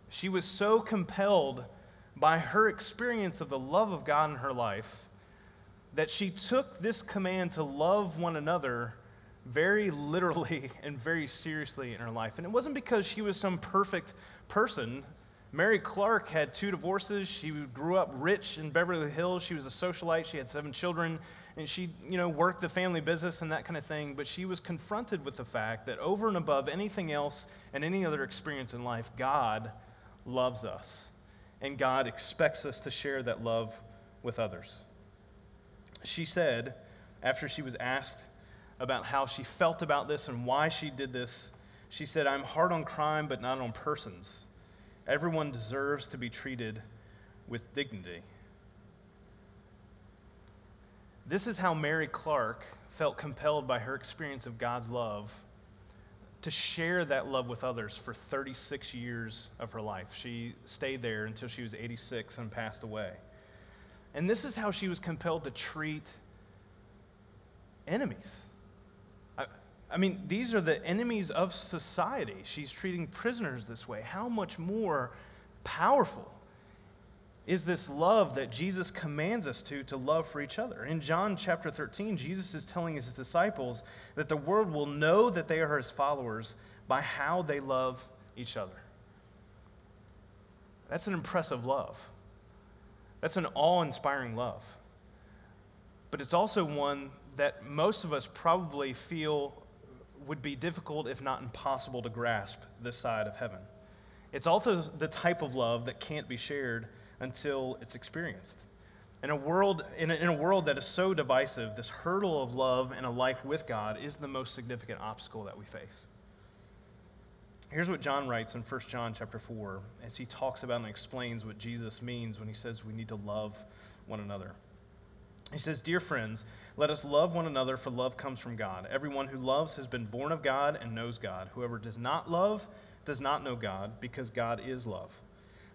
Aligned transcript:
She 0.09 0.29
was 0.29 0.45
so 0.45 0.79
compelled 0.79 1.65
by 2.15 2.39
her 2.39 2.67
experience 2.69 3.41
of 3.41 3.49
the 3.49 3.59
love 3.59 3.91
of 3.91 4.05
God 4.05 4.31
in 4.31 4.35
her 4.37 4.53
life 4.53 5.05
that 5.95 6.09
she 6.09 6.29
took 6.29 6.79
this 6.79 7.01
command 7.01 7.53
to 7.53 7.63
love 7.63 8.19
one 8.19 8.35
another 8.35 8.95
very 9.45 9.91
literally 9.91 10.69
and 10.83 10.97
very 10.97 11.27
seriously 11.27 11.93
in 11.93 11.99
her 11.99 12.09
life. 12.09 12.37
And 12.37 12.45
it 12.45 12.51
wasn't 12.51 12.75
because 12.75 13.07
she 13.07 13.21
was 13.21 13.37
some 13.37 13.57
perfect 13.57 14.13
person. 14.47 15.03
Mary 15.51 15.79
Clarke 15.79 16.29
had 16.29 16.53
two 16.53 16.71
divorces. 16.71 17.29
She 17.29 17.51
grew 17.51 17.95
up 17.95 18.11
rich 18.15 18.57
in 18.57 18.71
Beverly 18.71 19.11
Hills. 19.11 19.43
She 19.43 19.53
was 19.53 19.65
a 19.65 19.69
socialite. 19.69 20.25
She 20.25 20.37
had 20.37 20.49
seven 20.49 20.71
children. 20.71 21.19
And 21.55 21.69
she, 21.69 21.89
you 22.09 22.17
know, 22.17 22.29
worked 22.29 22.61
the 22.61 22.69
family 22.69 23.01
business 23.01 23.43
and 23.43 23.51
that 23.51 23.63
kind 23.63 23.77
of 23.77 23.85
thing. 23.85 24.15
But 24.15 24.25
she 24.25 24.45
was 24.45 24.59
confronted 24.59 25.23
with 25.23 25.37
the 25.37 25.45
fact 25.45 25.85
that 25.85 25.99
over 25.99 26.27
and 26.27 26.37
above 26.37 26.67
anything 26.67 27.11
else 27.11 27.51
and 27.73 27.83
any 27.83 28.03
other 28.03 28.23
experience 28.23 28.73
in 28.73 28.83
life, 28.83 29.11
God 29.15 29.69
loves 30.25 30.65
us. 30.65 31.09
And 31.63 31.77
God 31.77 32.05
expects 32.05 32.65
us 32.65 32.79
to 32.81 32.91
share 32.91 33.23
that 33.23 33.43
love 33.43 33.79
with 34.21 34.37
others. 34.37 34.83
She 36.03 36.25
said, 36.25 36.75
after 37.23 37.47
she 37.47 37.61
was 37.61 37.73
asked 37.75 38.25
about 38.79 39.05
how 39.05 39.25
she 39.25 39.43
felt 39.43 39.81
about 39.81 40.07
this 40.07 40.27
and 40.27 40.45
why 40.45 40.67
she 40.67 40.89
did 40.89 41.13
this. 41.13 41.55
She 41.89 42.05
said, 42.05 42.27
I'm 42.27 42.43
hard 42.43 42.71
on 42.71 42.83
crime, 42.83 43.27
but 43.27 43.41
not 43.41 43.59
on 43.59 43.71
persons. 43.71 44.45
Everyone 45.07 45.51
deserves 45.51 46.07
to 46.09 46.17
be 46.17 46.29
treated 46.29 46.81
with 47.47 47.73
dignity. 47.73 48.21
This 51.25 51.47
is 51.47 51.59
how 51.59 51.73
Mary 51.73 52.07
Clarke 52.07 52.65
felt 52.89 53.17
compelled 53.17 53.67
by 53.67 53.79
her 53.79 53.95
experience 53.95 54.45
of 54.45 54.57
God's 54.57 54.89
love 54.89 55.39
to 56.43 56.51
share 56.51 57.03
that 57.05 57.27
love 57.27 57.49
with 57.49 57.63
others 57.63 57.97
for 57.97 58.13
36 58.13 58.93
years 58.93 59.47
of 59.59 59.71
her 59.71 59.81
life. 59.81 60.15
She 60.15 60.55
stayed 60.65 61.01
there 61.01 61.25
until 61.25 61.47
she 61.47 61.61
was 61.61 61.73
86 61.73 62.37
and 62.37 62.51
passed 62.51 62.83
away. 62.83 63.11
And 64.13 64.29
this 64.29 64.45
is 64.45 64.55
how 64.55 64.71
she 64.71 64.87
was 64.87 64.99
compelled 64.99 65.43
to 65.45 65.51
treat 65.51 66.09
enemies. 67.87 68.45
I 69.37 69.97
mean, 69.97 70.23
these 70.27 70.55
are 70.55 70.61
the 70.61 70.83
enemies 70.83 71.29
of 71.29 71.53
society. 71.53 72.37
She's 72.45 72.71
treating 72.71 73.05
prisoners 73.05 73.67
this 73.67 73.87
way. 73.87 74.01
How 74.01 74.27
much 74.27 74.57
more 74.57 75.11
powerful 75.63 76.32
is 77.45 77.65
this 77.65 77.89
love 77.89 78.35
that 78.35 78.51
Jesus 78.51 78.89
commands 78.89 79.47
us 79.47 79.61
to 79.63 79.83
to 79.83 79.97
love 79.97 80.27
for 80.27 80.41
each 80.41 80.57
other. 80.57 80.85
In 80.85 81.01
John 81.01 81.35
chapter 81.35 81.69
13, 81.69 82.15
Jesus 82.15 82.53
is 82.53 82.65
telling 82.65 82.95
his 82.95 83.13
disciples 83.15 83.83
that 84.15 84.29
the 84.29 84.37
world 84.37 84.71
will 84.71 84.85
know 84.85 85.29
that 85.29 85.47
they 85.47 85.59
are 85.59 85.77
his 85.77 85.91
followers 85.91 86.55
by 86.87 87.01
how 87.01 87.41
they 87.41 87.59
love 87.59 88.07
each 88.37 88.55
other. 88.55 88.71
That's 90.89 91.07
an 91.07 91.13
impressive 91.13 91.65
love. 91.65 92.07
That's 93.19 93.37
an 93.37 93.47
awe-inspiring 93.55 94.35
love. 94.35 94.77
But 96.11 96.21
it's 96.21 96.33
also 96.33 96.63
one 96.63 97.09
that 97.35 97.65
most 97.65 98.03
of 98.03 98.13
us 98.13 98.27
probably 98.31 98.93
feel 98.93 99.53
would 100.27 100.41
be 100.41 100.55
difficult 100.55 101.07
if 101.07 101.21
not 101.21 101.41
impossible 101.41 102.01
to 102.03 102.09
grasp 102.09 102.61
this 102.81 102.95
side 102.95 103.27
of 103.27 103.35
heaven. 103.35 103.59
It's 104.31 104.47
also 104.47 104.81
the 104.81 105.07
type 105.07 105.41
of 105.41 105.55
love 105.55 105.85
that 105.85 105.99
can't 105.99 106.29
be 106.29 106.37
shared 106.37 106.87
until 107.23 107.77
it's 107.81 107.95
experienced. 107.95 108.59
In 109.23 109.29
a 109.29 109.35
world, 109.35 109.85
in 109.97 110.11
a, 110.11 110.15
in 110.15 110.27
a 110.27 110.33
world 110.33 110.65
that 110.65 110.77
is 110.77 110.83
so 110.83 111.13
divisive, 111.13 111.77
this 111.77 111.87
hurdle 111.87 112.43
of 112.43 112.53
love 112.53 112.93
and 112.95 113.05
a 113.05 113.09
life 113.09 113.45
with 113.45 113.65
God 113.65 113.97
is 114.03 114.17
the 114.17 114.27
most 114.27 114.53
significant 114.53 114.99
obstacle 114.99 115.45
that 115.45 115.57
we 115.57 115.63
face. 115.63 116.07
Here's 117.69 117.89
what 117.89 118.01
John 118.01 118.27
writes 118.27 118.53
in 118.53 118.61
1 118.61 118.81
John 118.81 119.13
chapter 119.13 119.39
4 119.39 119.79
as 120.05 120.17
he 120.17 120.25
talks 120.25 120.61
about 120.61 120.81
and 120.81 120.85
explains 120.85 121.45
what 121.45 121.57
Jesus 121.57 122.01
means 122.01 122.37
when 122.37 122.49
he 122.49 122.53
says 122.53 122.85
we 122.85 122.93
need 122.93 123.07
to 123.07 123.15
love 123.15 123.63
one 124.05 124.19
another. 124.19 124.51
He 125.53 125.59
says, 125.59 125.81
Dear 125.81 126.01
friends, 126.01 126.45
let 126.75 126.89
us 126.89 127.05
love 127.05 127.33
one 127.33 127.45
another, 127.45 127.77
for 127.77 127.89
love 127.89 128.17
comes 128.17 128.41
from 128.41 128.57
God. 128.57 128.87
Everyone 128.91 129.27
who 129.27 129.37
loves 129.37 129.77
has 129.77 129.87
been 129.87 130.05
born 130.05 130.31
of 130.31 130.43
God 130.43 130.77
and 130.79 130.93
knows 130.93 131.17
God. 131.17 131.49
Whoever 131.53 131.77
does 131.77 131.97
not 131.97 132.29
love 132.29 132.67
does 133.05 133.21
not 133.21 133.43
know 133.43 133.55
God, 133.55 133.99
because 134.01 134.29
God 134.29 134.61
is 134.65 134.85
love. 134.85 135.13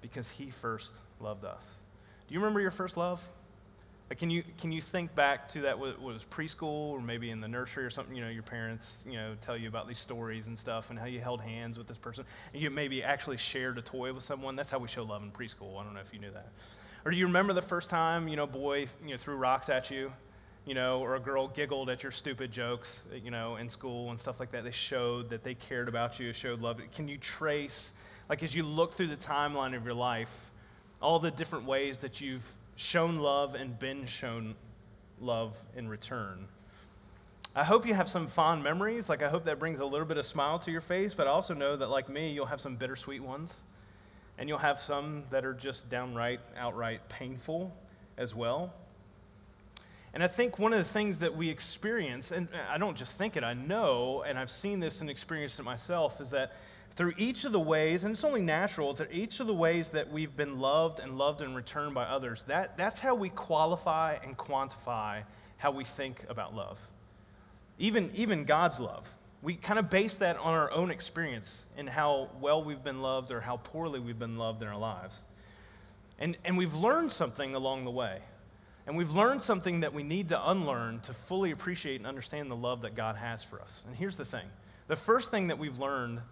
Because 0.00 0.28
he 0.28 0.50
first 0.50 0.96
loved 1.20 1.44
us. 1.44 1.78
Do 2.28 2.34
you 2.34 2.40
remember 2.40 2.60
your 2.60 2.70
first 2.70 2.96
love? 2.96 3.26
Like, 4.08 4.18
can 4.18 4.30
you, 4.30 4.42
can 4.58 4.72
you 4.72 4.80
think 4.80 5.14
back 5.14 5.48
to 5.48 5.62
that, 5.62 5.78
what 5.78 6.00
was 6.00 6.24
preschool 6.24 6.92
or 6.92 7.00
maybe 7.00 7.30
in 7.30 7.40
the 7.40 7.48
nursery 7.48 7.84
or 7.84 7.90
something? 7.90 8.14
You 8.14 8.22
know, 8.22 8.30
your 8.30 8.42
parents, 8.42 9.04
you 9.06 9.14
know, 9.14 9.34
tell 9.40 9.56
you 9.56 9.68
about 9.68 9.86
these 9.86 9.98
stories 9.98 10.46
and 10.46 10.56
stuff 10.56 10.88
and 10.88 10.98
how 10.98 11.04
you 11.04 11.20
held 11.20 11.42
hands 11.42 11.76
with 11.76 11.86
this 11.88 11.98
person. 11.98 12.24
And 12.54 12.62
you 12.62 12.70
maybe 12.70 13.02
actually 13.02 13.36
shared 13.36 13.76
a 13.76 13.82
toy 13.82 14.14
with 14.14 14.22
someone. 14.22 14.56
That's 14.56 14.70
how 14.70 14.78
we 14.78 14.88
show 14.88 15.02
love 15.02 15.22
in 15.22 15.30
preschool. 15.30 15.78
I 15.78 15.84
don't 15.84 15.92
know 15.92 16.00
if 16.00 16.14
you 16.14 16.20
knew 16.20 16.30
that. 16.30 16.48
Or 17.04 17.10
do 17.10 17.18
you 17.18 17.26
remember 17.26 17.52
the 17.52 17.62
first 17.62 17.90
time, 17.90 18.28
you 18.28 18.36
know, 18.36 18.46
boy, 18.46 18.86
you 19.04 19.10
know, 19.10 19.16
threw 19.18 19.36
rocks 19.36 19.68
at 19.68 19.90
you? 19.90 20.10
You 20.64 20.74
know, 20.74 21.00
or 21.00 21.14
a 21.14 21.20
girl 21.20 21.48
giggled 21.48 21.88
at 21.88 22.02
your 22.02 22.12
stupid 22.12 22.50
jokes, 22.50 23.06
you 23.24 23.30
know, 23.30 23.56
in 23.56 23.70
school 23.70 24.10
and 24.10 24.20
stuff 24.20 24.40
like 24.40 24.52
that. 24.52 24.64
They 24.64 24.70
showed 24.70 25.30
that 25.30 25.42
they 25.42 25.54
cared 25.54 25.88
about 25.88 26.20
you, 26.20 26.32
showed 26.32 26.60
love. 26.60 26.80
Can 26.94 27.08
you 27.08 27.16
trace, 27.16 27.92
like, 28.28 28.42
as 28.42 28.54
you 28.54 28.62
look 28.62 28.94
through 28.94 29.08
the 29.08 29.16
timeline 29.16 29.76
of 29.76 29.84
your 29.84 29.94
life, 29.94 30.50
all 31.00 31.18
the 31.18 31.30
different 31.30 31.64
ways 31.64 31.98
that 31.98 32.20
you've 32.20 32.50
shown 32.76 33.18
love 33.18 33.54
and 33.54 33.78
been 33.78 34.06
shown 34.06 34.54
love 35.20 35.56
in 35.76 35.88
return. 35.88 36.46
I 37.56 37.64
hope 37.64 37.86
you 37.86 37.94
have 37.94 38.08
some 38.08 38.26
fond 38.26 38.62
memories. 38.62 39.08
Like, 39.08 39.22
I 39.22 39.28
hope 39.28 39.44
that 39.44 39.58
brings 39.58 39.80
a 39.80 39.84
little 39.84 40.06
bit 40.06 40.16
of 40.16 40.26
smile 40.26 40.58
to 40.60 40.70
your 40.70 40.80
face, 40.80 41.14
but 41.14 41.26
I 41.26 41.30
also 41.30 41.54
know 41.54 41.76
that, 41.76 41.88
like 41.90 42.08
me, 42.08 42.30
you'll 42.30 42.46
have 42.46 42.60
some 42.60 42.76
bittersweet 42.76 43.22
ones. 43.22 43.58
And 44.40 44.48
you'll 44.48 44.58
have 44.58 44.78
some 44.78 45.24
that 45.30 45.44
are 45.44 45.52
just 45.52 45.90
downright, 45.90 46.38
outright 46.56 47.08
painful 47.08 47.74
as 48.16 48.36
well. 48.36 48.72
And 50.14 50.22
I 50.22 50.28
think 50.28 50.60
one 50.60 50.72
of 50.72 50.78
the 50.78 50.84
things 50.84 51.18
that 51.18 51.36
we 51.36 51.50
experience, 51.50 52.30
and 52.30 52.46
I 52.70 52.78
don't 52.78 52.96
just 52.96 53.18
think 53.18 53.36
it, 53.36 53.42
I 53.42 53.54
know, 53.54 54.22
and 54.24 54.38
I've 54.38 54.52
seen 54.52 54.78
this 54.78 55.00
and 55.00 55.10
experienced 55.10 55.58
it 55.58 55.64
myself, 55.64 56.20
is 56.20 56.30
that 56.30 56.52
through 56.98 57.12
each 57.16 57.44
of 57.44 57.52
the 57.52 57.60
ways, 57.60 58.02
and 58.02 58.10
it's 58.10 58.24
only 58.24 58.42
natural, 58.42 58.92
through 58.92 59.06
each 59.12 59.38
of 59.38 59.46
the 59.46 59.54
ways 59.54 59.90
that 59.90 60.10
we've 60.10 60.36
been 60.36 60.58
loved 60.58 60.98
and 60.98 61.16
loved 61.16 61.40
in 61.40 61.54
return 61.54 61.94
by 61.94 62.02
others, 62.02 62.42
that, 62.44 62.76
that's 62.76 62.98
how 62.98 63.14
we 63.14 63.28
qualify 63.28 64.16
and 64.24 64.36
quantify 64.36 65.22
how 65.58 65.70
we 65.70 65.84
think 65.84 66.24
about 66.28 66.56
love. 66.56 66.90
Even, 67.78 68.10
even 68.16 68.42
God's 68.42 68.80
love. 68.80 69.14
We 69.42 69.54
kind 69.54 69.78
of 69.78 69.88
base 69.88 70.16
that 70.16 70.38
on 70.38 70.54
our 70.54 70.72
own 70.72 70.90
experience 70.90 71.66
and 71.76 71.88
how 71.88 72.30
well 72.40 72.64
we've 72.64 72.82
been 72.82 73.00
loved 73.00 73.30
or 73.30 73.40
how 73.40 73.58
poorly 73.58 74.00
we've 74.00 74.18
been 74.18 74.36
loved 74.36 74.60
in 74.62 74.66
our 74.66 74.76
lives. 74.76 75.28
And, 76.18 76.36
and 76.44 76.58
we've 76.58 76.74
learned 76.74 77.12
something 77.12 77.54
along 77.54 77.84
the 77.84 77.92
way. 77.92 78.18
And 78.88 78.96
we've 78.96 79.12
learned 79.12 79.40
something 79.40 79.80
that 79.80 79.94
we 79.94 80.02
need 80.02 80.30
to 80.30 80.50
unlearn 80.50 80.98
to 81.02 81.12
fully 81.12 81.52
appreciate 81.52 82.00
and 82.00 82.08
understand 82.08 82.50
the 82.50 82.56
love 82.56 82.82
that 82.82 82.96
God 82.96 83.14
has 83.14 83.44
for 83.44 83.60
us. 83.60 83.84
And 83.86 83.94
here's 83.94 84.16
the 84.16 84.24
thing 84.24 84.46
the 84.88 84.96
first 84.96 85.30
thing 85.30 85.46
that 85.46 85.60
we've 85.60 85.78
learned 85.78 86.22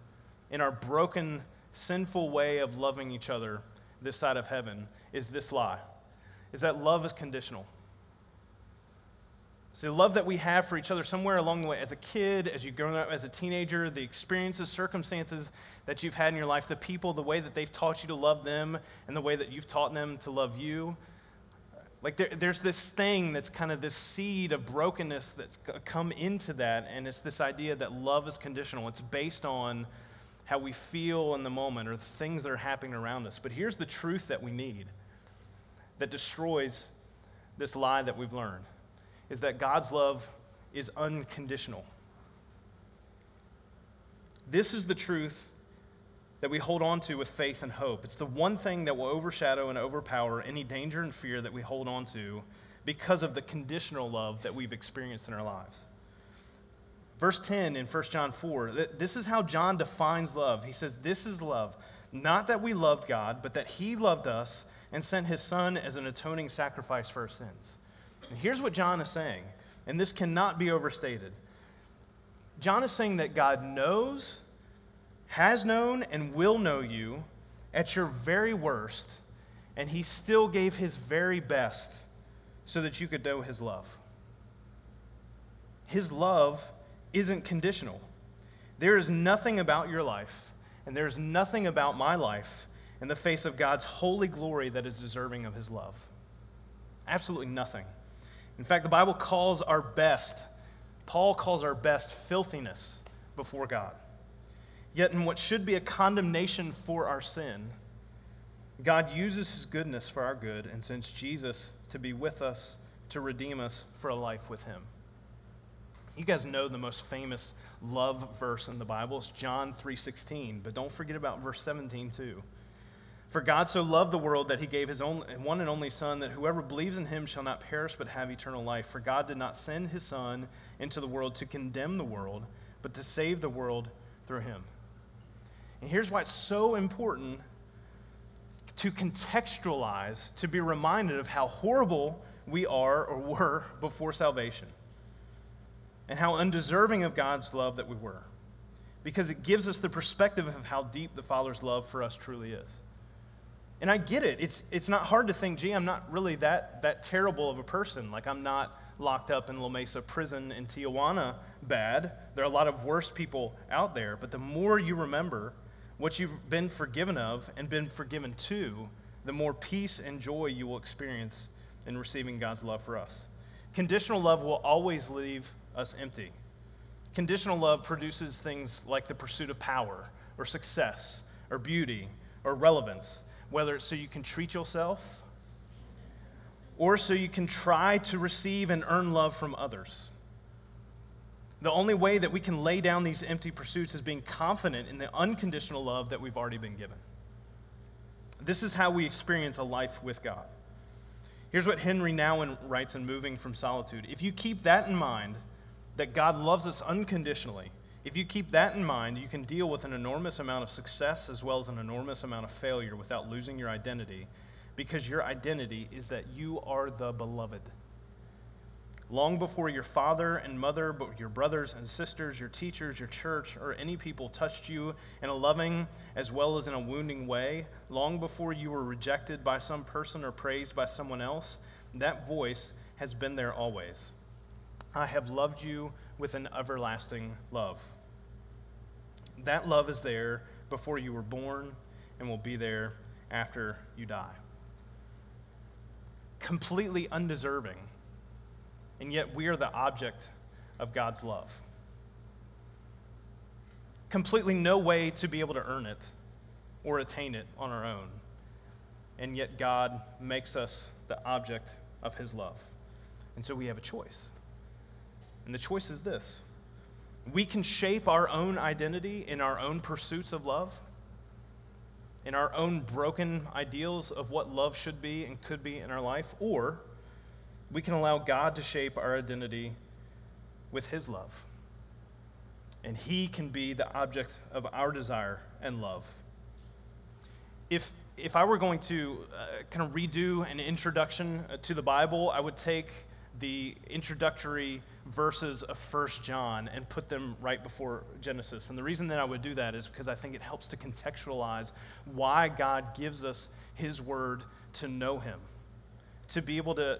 in 0.51 0.61
our 0.61 0.71
broken, 0.71 1.41
sinful 1.73 2.29
way 2.29 2.59
of 2.59 2.77
loving 2.77 3.11
each 3.11 3.29
other 3.29 3.61
this 4.01 4.15
side 4.15 4.37
of 4.37 4.47
heaven 4.47 4.87
is 5.11 5.29
this 5.29 5.51
lie 5.51 5.79
is 6.53 6.61
that 6.61 6.81
love 6.81 7.05
is 7.05 7.13
conditional. 7.13 7.65
So, 9.73 9.87
the 9.87 9.93
love 9.93 10.15
that 10.15 10.25
we 10.25 10.37
have 10.37 10.67
for 10.67 10.75
each 10.75 10.89
other 10.89 11.03
somewhere 11.03 11.37
along 11.37 11.61
the 11.61 11.67
way, 11.67 11.79
as 11.79 11.91
a 11.91 11.97
kid, 11.97 12.47
as 12.47 12.65
you've 12.65 12.75
grown 12.75 12.95
up, 12.95 13.11
as 13.11 13.23
a 13.23 13.29
teenager, 13.29 13.91
the 13.91 14.01
experiences, 14.01 14.69
circumstances 14.69 15.51
that 15.85 16.01
you've 16.01 16.15
had 16.15 16.29
in 16.29 16.35
your 16.35 16.47
life, 16.47 16.67
the 16.67 16.75
people, 16.75 17.13
the 17.13 17.21
way 17.21 17.39
that 17.39 17.53
they've 17.53 17.71
taught 17.71 18.01
you 18.01 18.07
to 18.07 18.15
love 18.15 18.43
them, 18.43 18.79
and 19.07 19.15
the 19.15 19.21
way 19.21 19.35
that 19.35 19.51
you've 19.51 19.67
taught 19.67 19.93
them 19.93 20.17
to 20.19 20.31
love 20.31 20.57
you. 20.57 20.97
Like, 22.01 22.15
there, 22.15 22.29
there's 22.29 22.63
this 22.63 22.89
thing 22.89 23.33
that's 23.33 23.49
kind 23.49 23.71
of 23.71 23.81
this 23.81 23.93
seed 23.93 24.51
of 24.51 24.65
brokenness 24.65 25.33
that's 25.33 25.59
come 25.85 26.11
into 26.11 26.53
that, 26.53 26.87
and 26.91 27.07
it's 27.07 27.19
this 27.19 27.39
idea 27.39 27.75
that 27.75 27.91
love 27.91 28.27
is 28.27 28.37
conditional. 28.37 28.87
It's 28.87 29.01
based 29.01 29.45
on 29.45 29.85
how 30.47 30.57
we 30.57 30.71
feel 30.71 31.35
in 31.35 31.43
the 31.43 31.49
moment 31.49 31.89
or 31.89 31.97
the 31.97 32.03
things 32.03 32.43
that 32.43 32.51
are 32.51 32.57
happening 32.57 32.93
around 32.93 33.27
us. 33.27 33.37
But 33.37 33.51
here's 33.51 33.77
the 33.77 33.85
truth 33.85 34.29
that 34.29 34.41
we 34.41 34.49
need 34.49 34.87
that 35.99 36.09
destroys 36.09 36.87
this 37.57 37.75
lie 37.75 38.01
that 38.01 38.17
we've 38.17 38.33
learned 38.33 38.63
is 39.29 39.41
that 39.41 39.57
God's 39.57 39.91
love 39.91 40.25
is 40.73 40.89
unconditional. 40.95 41.83
This 44.49 44.73
is 44.73 44.87
the 44.87 44.95
truth 44.95 45.49
that 46.39 46.49
we 46.49 46.59
hold 46.59 46.81
on 46.81 47.01
to 47.01 47.15
with 47.15 47.29
faith 47.29 47.61
and 47.61 47.71
hope. 47.71 48.05
It's 48.05 48.15
the 48.15 48.25
one 48.25 48.57
thing 48.57 48.85
that 48.85 48.95
will 48.95 49.07
overshadow 49.07 49.67
and 49.67 49.77
overpower 49.77 50.41
any 50.41 50.63
danger 50.63 51.01
and 51.01 51.13
fear 51.13 51.41
that 51.41 51.51
we 51.51 51.61
hold 51.61 51.89
on 51.89 52.05
to 52.05 52.43
because 52.85 53.21
of 53.21 53.35
the 53.35 53.41
conditional 53.41 54.09
love 54.09 54.43
that 54.43 54.55
we've 54.55 54.71
experienced 54.71 55.27
in 55.27 55.33
our 55.33 55.43
lives. 55.43 55.87
Verse 57.19 57.39
10 57.39 57.75
in 57.75 57.87
1 57.87 58.03
John 58.03 58.31
4, 58.31 58.71
this 58.97 59.15
is 59.15 59.25
how 59.25 59.41
John 59.41 59.77
defines 59.77 60.35
love. 60.35 60.63
He 60.63 60.71
says, 60.71 60.97
This 60.97 61.25
is 61.25 61.41
love, 61.41 61.75
not 62.11 62.47
that 62.47 62.61
we 62.61 62.73
loved 62.73 63.07
God, 63.07 63.41
but 63.41 63.55
that 63.55 63.67
he 63.67 63.95
loved 63.95 64.27
us 64.27 64.65
and 64.91 65.03
sent 65.03 65.25
his 65.27 65.41
son 65.41 65.77
as 65.77 65.95
an 65.95 66.05
atoning 66.05 66.49
sacrifice 66.49 67.09
for 67.09 67.21
our 67.21 67.27
sins. 67.27 67.77
And 68.29 68.37
here's 68.37 68.61
what 68.61 68.73
John 68.73 69.01
is 69.01 69.09
saying, 69.09 69.43
and 69.87 69.99
this 69.99 70.13
cannot 70.13 70.59
be 70.59 70.69
overstated. 70.69 71.33
John 72.59 72.83
is 72.83 72.91
saying 72.91 73.17
that 73.17 73.33
God 73.33 73.63
knows, 73.63 74.41
has 75.27 75.65
known, 75.65 76.03
and 76.03 76.33
will 76.33 76.59
know 76.59 76.81
you 76.81 77.23
at 77.73 77.95
your 77.95 78.05
very 78.05 78.53
worst, 78.53 79.21
and 79.75 79.89
he 79.89 80.03
still 80.03 80.47
gave 80.47 80.75
his 80.75 80.97
very 80.97 81.39
best 81.39 82.03
so 82.65 82.81
that 82.81 83.01
you 83.01 83.07
could 83.07 83.25
know 83.25 83.41
his 83.41 83.59
love. 83.59 83.97
His 85.87 86.11
love 86.11 86.71
isn't 87.13 87.45
conditional. 87.45 88.01
There 88.79 88.97
is 88.97 89.09
nothing 89.09 89.59
about 89.59 89.89
your 89.89 90.03
life, 90.03 90.51
and 90.85 90.95
there 90.95 91.07
is 91.07 91.17
nothing 91.17 91.67
about 91.67 91.97
my 91.97 92.15
life 92.15 92.67
in 93.01 93.07
the 93.07 93.15
face 93.15 93.45
of 93.45 93.57
God's 93.57 93.85
holy 93.85 94.27
glory 94.27 94.69
that 94.69 94.85
is 94.85 94.99
deserving 94.99 95.45
of 95.45 95.55
his 95.55 95.69
love. 95.69 96.05
Absolutely 97.07 97.47
nothing. 97.47 97.85
In 98.57 98.63
fact, 98.63 98.83
the 98.83 98.89
Bible 98.89 99.13
calls 99.13 99.61
our 99.61 99.81
best, 99.81 100.45
Paul 101.05 101.35
calls 101.35 101.63
our 101.63 101.75
best 101.75 102.11
filthiness 102.11 103.01
before 103.35 103.67
God. 103.67 103.93
Yet, 104.93 105.11
in 105.11 105.25
what 105.25 105.37
should 105.37 105.65
be 105.65 105.75
a 105.75 105.79
condemnation 105.79 106.71
for 106.71 107.07
our 107.07 107.21
sin, 107.21 107.69
God 108.83 109.15
uses 109.15 109.51
his 109.51 109.65
goodness 109.65 110.09
for 110.09 110.23
our 110.23 110.35
good 110.35 110.65
and 110.65 110.83
sends 110.83 111.11
Jesus 111.11 111.73
to 111.89 111.99
be 111.99 112.13
with 112.13 112.41
us, 112.41 112.77
to 113.09 113.21
redeem 113.21 113.59
us 113.59 113.85
for 113.97 114.09
a 114.09 114.15
life 114.15 114.49
with 114.49 114.63
him. 114.63 114.83
You 116.17 116.25
guys 116.25 116.47
know 116.47 116.67
the 116.67 116.79
most 116.79 117.05
famous 117.05 117.53
love 117.79 118.39
verse 118.39 118.67
in 118.67 118.79
the 118.79 118.85
Bible 118.85 119.19
is 119.19 119.27
John 119.27 119.71
3:16, 119.71 120.61
but 120.63 120.73
don't 120.73 120.91
forget 120.91 121.15
about 121.15 121.41
verse 121.41 121.61
17 121.61 122.09
too. 122.09 122.41
For 123.29 123.39
God 123.39 123.69
so 123.69 123.83
loved 123.83 124.11
the 124.11 124.17
world 124.17 124.47
that 124.47 124.59
he 124.59 124.65
gave 124.65 124.87
his 124.87 124.99
only, 124.99 125.27
one 125.35 125.59
and 125.59 125.69
only 125.69 125.91
Son, 125.91 126.19
that 126.19 126.31
whoever 126.31 126.63
believes 126.63 126.97
in 126.97 127.05
him 127.05 127.27
shall 127.27 127.43
not 127.43 127.59
perish 127.59 127.95
but 127.95 128.07
have 128.07 128.31
eternal 128.31 128.63
life. 128.63 128.87
For 128.87 128.99
God 128.99 129.27
did 129.27 129.37
not 129.37 129.55
send 129.55 129.89
his 129.89 130.01
Son 130.01 130.47
into 130.79 130.99
the 130.99 131.07
world 131.07 131.35
to 131.35 131.45
condemn 131.45 131.97
the 131.97 132.03
world, 132.03 132.47
but 132.81 132.95
to 132.95 133.03
save 133.03 133.41
the 133.41 133.49
world 133.49 133.89
through 134.25 134.39
him. 134.39 134.63
And 135.81 135.91
here's 135.91 136.09
why 136.09 136.21
it's 136.21 136.31
so 136.31 136.73
important 136.73 137.41
to 138.77 138.89
contextualize, 138.91 140.33
to 140.37 140.47
be 140.47 140.61
reminded 140.61 141.19
of 141.19 141.27
how 141.27 141.47
horrible 141.47 142.23
we 142.47 142.65
are 142.65 143.05
or 143.05 143.17
were 143.19 143.65
before 143.81 144.13
salvation, 144.13 144.67
and 146.09 146.19
how 146.19 146.35
undeserving 146.35 147.03
of 147.03 147.15
God's 147.15 147.53
love 147.53 147.75
that 147.77 147.87
we 147.87 147.95
were. 147.95 148.23
Because 149.03 149.29
it 149.29 149.43
gives 149.43 149.67
us 149.67 149.77
the 149.77 149.89
perspective 149.89 150.47
of 150.47 150.65
how 150.65 150.83
deep 150.83 151.15
the 151.15 151.23
Father's 151.23 151.63
love 151.63 151.87
for 151.87 152.03
us 152.03 152.15
truly 152.15 152.51
is. 152.51 152.81
And 153.79 153.91
I 153.91 153.97
get 153.97 154.23
it. 154.23 154.39
It's, 154.41 154.63
it's 154.71 154.89
not 154.89 155.03
hard 155.03 155.27
to 155.27 155.33
think, 155.33 155.59
gee, 155.59 155.71
I'm 155.71 155.85
not 155.85 156.11
really 156.11 156.35
that, 156.37 156.81
that 156.81 157.03
terrible 157.03 157.49
of 157.49 157.59
a 157.59 157.63
person. 157.63 158.11
Like, 158.11 158.27
I'm 158.27 158.41
not 158.41 158.75
locked 158.99 159.29
up 159.29 159.49
in 159.49 159.59
La 159.59 159.69
Mesa 159.69 160.01
prison 160.01 160.51
in 160.51 160.65
Tijuana 160.65 161.35
bad. 161.61 162.11
There 162.35 162.43
are 162.43 162.47
a 162.47 162.51
lot 162.51 162.67
of 162.67 162.83
worse 162.83 163.11
people 163.11 163.55
out 163.69 163.93
there. 163.93 164.17
But 164.17 164.31
the 164.31 164.39
more 164.39 164.79
you 164.79 164.95
remember 164.95 165.53
what 165.97 166.19
you've 166.19 166.49
been 166.49 166.69
forgiven 166.69 167.17
of 167.17 167.51
and 167.55 167.69
been 167.69 167.87
forgiven 167.87 168.33
to, 168.33 168.89
the 169.25 169.33
more 169.33 169.53
peace 169.53 169.99
and 169.99 170.19
joy 170.19 170.47
you 170.47 170.65
will 170.65 170.77
experience 170.77 171.49
in 171.85 171.97
receiving 171.97 172.39
God's 172.39 172.63
love 172.63 172.81
for 172.81 172.97
us. 172.97 173.27
Conditional 173.73 174.21
love 174.21 174.43
will 174.43 174.61
always 174.63 175.09
leave 175.09 175.53
us 175.77 175.95
empty. 176.01 176.31
Conditional 177.13 177.57
love 177.57 177.83
produces 177.83 178.41
things 178.41 178.83
like 178.87 179.07
the 179.07 179.15
pursuit 179.15 179.49
of 179.49 179.59
power 179.59 180.09
or 180.37 180.45
success 180.45 181.23
or 181.49 181.57
beauty 181.57 182.09
or 182.43 182.53
relevance 182.53 183.23
whether 183.49 183.75
it's 183.75 183.85
so 183.85 183.95
you 183.95 184.07
can 184.07 184.23
treat 184.23 184.53
yourself 184.53 185.23
or 186.77 186.97
so 186.97 187.13
you 187.13 187.29
can 187.29 187.47
try 187.47 187.97
to 187.97 188.19
receive 188.19 188.69
and 188.69 188.83
earn 188.87 189.11
love 189.11 189.35
from 189.35 189.55
others. 189.55 190.11
The 191.61 191.71
only 191.71 191.95
way 191.95 192.19
that 192.19 192.31
we 192.31 192.39
can 192.39 192.63
lay 192.63 192.81
down 192.81 193.03
these 193.03 193.23
empty 193.23 193.49
pursuits 193.49 193.95
is 193.95 194.01
being 194.01 194.21
confident 194.21 194.89
in 194.89 194.99
the 194.99 195.13
unconditional 195.15 195.83
love 195.83 196.09
that 196.09 196.21
we've 196.21 196.37
already 196.37 196.59
been 196.59 196.75
given. 196.75 196.97
This 198.39 198.61
is 198.61 198.75
how 198.75 198.91
we 198.91 199.05
experience 199.05 199.57
a 199.57 199.63
life 199.63 200.03
with 200.03 200.21
God. 200.21 200.45
Here's 201.51 201.65
what 201.65 201.79
Henry 201.79 202.13
Nouwen 202.13 202.57
writes 202.67 202.93
in 202.93 203.07
Moving 203.07 203.37
from 203.37 203.55
Solitude. 203.55 204.05
If 204.11 204.21
you 204.21 204.31
keep 204.31 204.63
that 204.63 204.87
in 204.87 204.95
mind, 204.95 205.35
that 205.97 206.13
God 206.13 206.37
loves 206.37 206.65
us 206.65 206.81
unconditionally, 206.81 207.71
if 208.05 208.15
you 208.15 208.23
keep 208.23 208.51
that 208.51 208.75
in 208.75 208.85
mind, 208.85 209.17
you 209.17 209.27
can 209.27 209.43
deal 209.43 209.69
with 209.69 209.83
an 209.83 209.91
enormous 209.91 210.39
amount 210.39 210.63
of 210.63 210.69
success 210.69 211.29
as 211.29 211.43
well 211.43 211.59
as 211.59 211.67
an 211.67 211.77
enormous 211.77 212.23
amount 212.23 212.45
of 212.45 212.51
failure 212.51 212.95
without 212.95 213.29
losing 213.29 213.59
your 213.59 213.69
identity, 213.69 214.27
because 214.77 215.09
your 215.09 215.23
identity 215.23 215.89
is 215.91 216.07
that 216.07 216.25
you 216.33 216.61
are 216.61 216.89
the 216.89 217.11
beloved. 217.11 217.61
Long 219.09 219.39
before 219.39 219.69
your 219.69 219.83
father 219.83 220.35
and 220.37 220.59
mother, 220.59 220.93
but 220.93 221.19
your 221.19 221.29
brothers 221.29 221.73
and 221.73 221.85
sisters, 221.85 222.39
your 222.39 222.49
teachers, 222.49 222.99
your 222.99 223.07
church, 223.07 223.57
or 223.57 223.73
any 223.73 223.97
people 223.97 224.29
touched 224.29 224.69
you 224.69 224.95
in 225.21 225.29
a 225.29 225.33
loving 225.33 225.87
as 226.15 226.31
well 226.31 226.57
as 226.57 226.67
in 226.67 226.73
a 226.73 226.79
wounding 226.79 227.25
way, 227.25 227.67
long 227.89 228.19
before 228.19 228.53
you 228.53 228.71
were 228.71 228.83
rejected 228.83 229.43
by 229.43 229.57
some 229.57 229.83
person 229.83 230.23
or 230.23 230.31
praised 230.31 230.75
by 230.75 230.85
someone 230.85 231.21
else, 231.21 231.57
that 231.93 232.27
voice 232.27 232.73
has 232.97 233.13
been 233.13 233.35
there 233.35 233.53
always. 233.53 234.11
I 234.97 235.05
have 235.05 235.29
loved 235.29 235.63
you 235.63 235.93
with 236.17 236.33
an 236.33 236.49
everlasting 236.57 237.37
love. 237.51 237.79
That 239.43 239.67
love 239.67 239.91
is 239.91 240.01
there 240.01 240.41
before 240.71 240.97
you 240.97 241.13
were 241.13 241.21
born 241.21 241.75
and 242.19 242.27
will 242.27 242.39
be 242.39 242.55
there 242.55 242.93
after 243.29 243.77
you 243.95 244.07
die. 244.07 244.33
Completely 246.39 247.07
undeserving, 247.11 247.77
and 248.99 249.13
yet 249.13 249.35
we 249.35 249.45
are 249.45 249.55
the 249.55 249.71
object 249.71 250.29
of 250.79 250.93
God's 250.93 251.23
love. 251.23 251.61
Completely 254.09 254.55
no 254.55 254.79
way 254.79 255.11
to 255.11 255.27
be 255.27 255.41
able 255.41 255.53
to 255.53 255.63
earn 255.63 255.85
it 255.85 256.11
or 256.83 256.97
attain 256.97 257.35
it 257.35 257.45
on 257.59 257.69
our 257.69 257.85
own, 257.85 258.07
and 259.19 259.37
yet 259.37 259.59
God 259.59 260.01
makes 260.19 260.55
us 260.55 260.89
the 261.07 261.23
object 261.23 261.75
of 262.01 262.15
His 262.15 262.33
love. 262.33 262.63
And 263.35 263.45
so 263.45 263.53
we 263.53 263.67
have 263.67 263.77
a 263.77 263.81
choice. 263.81 264.31
And 265.47 265.53
the 265.53 265.59
choice 265.59 265.89
is 265.89 266.03
this 266.03 266.41
we 267.33 267.45
can 267.45 267.63
shape 267.63 268.07
our 268.07 268.29
own 268.29 268.57
identity 268.57 269.25
in 269.27 269.41
our 269.41 269.57
own 269.59 269.79
pursuits 269.79 270.33
of 270.33 270.45
love, 270.45 270.81
in 272.25 272.35
our 272.35 272.53
own 272.53 272.81
broken 272.81 273.47
ideals 273.55 274.11
of 274.11 274.29
what 274.29 274.53
love 274.53 274.77
should 274.77 275.01
be 275.01 275.23
and 275.23 275.41
could 275.41 275.63
be 275.63 275.77
in 275.79 275.89
our 275.89 276.01
life, 276.01 276.35
or 276.41 276.79
we 277.71 277.81
can 277.81 277.93
allow 277.93 278.17
God 278.17 278.57
to 278.57 278.61
shape 278.61 278.97
our 278.97 279.17
identity 279.17 279.71
with 280.71 280.87
His 280.87 281.07
love. 281.07 281.45
And 282.83 282.97
He 282.97 283.29
can 283.29 283.47
be 283.47 283.71
the 283.71 283.91
object 283.93 284.39
of 284.51 284.67
our 284.73 284.91
desire 284.91 285.39
and 285.61 285.81
love. 285.81 286.13
If, 287.69 287.91
if 288.17 288.35
I 288.35 288.43
were 288.43 288.57
going 288.57 288.79
to 288.79 289.19
uh, 289.33 289.63
kind 289.69 289.85
of 289.85 289.95
redo 289.95 290.49
an 290.49 290.59
introduction 290.59 291.45
to 291.61 291.73
the 291.73 291.81
Bible, 291.81 292.29
I 292.29 292.41
would 292.41 292.57
take 292.57 292.87
the 293.39 293.75
introductory 293.89 294.81
verses 295.07 295.63
of 295.63 295.77
First 295.77 296.23
John 296.23 296.69
and 296.73 296.87
put 296.87 297.09
them 297.09 297.35
right 297.41 297.61
before 297.61 298.03
Genesis. 298.21 298.69
And 298.69 298.77
the 298.77 298.83
reason 298.83 299.07
that 299.07 299.19
I 299.19 299.23
would 299.23 299.41
do 299.41 299.55
that 299.55 299.75
is 299.75 299.87
because 299.87 300.07
I 300.07 300.15
think 300.15 300.35
it 300.35 300.41
helps 300.41 300.67
to 300.67 300.77
contextualize 300.77 301.71
why 302.05 302.49
God 302.49 302.95
gives 302.95 303.23
us 303.23 303.49
His 303.75 304.01
Word 304.01 304.43
to 304.73 304.87
know 304.87 305.19
Him, 305.19 305.39
to 306.29 306.41
be 306.41 306.57
able 306.57 306.75
to 306.75 306.99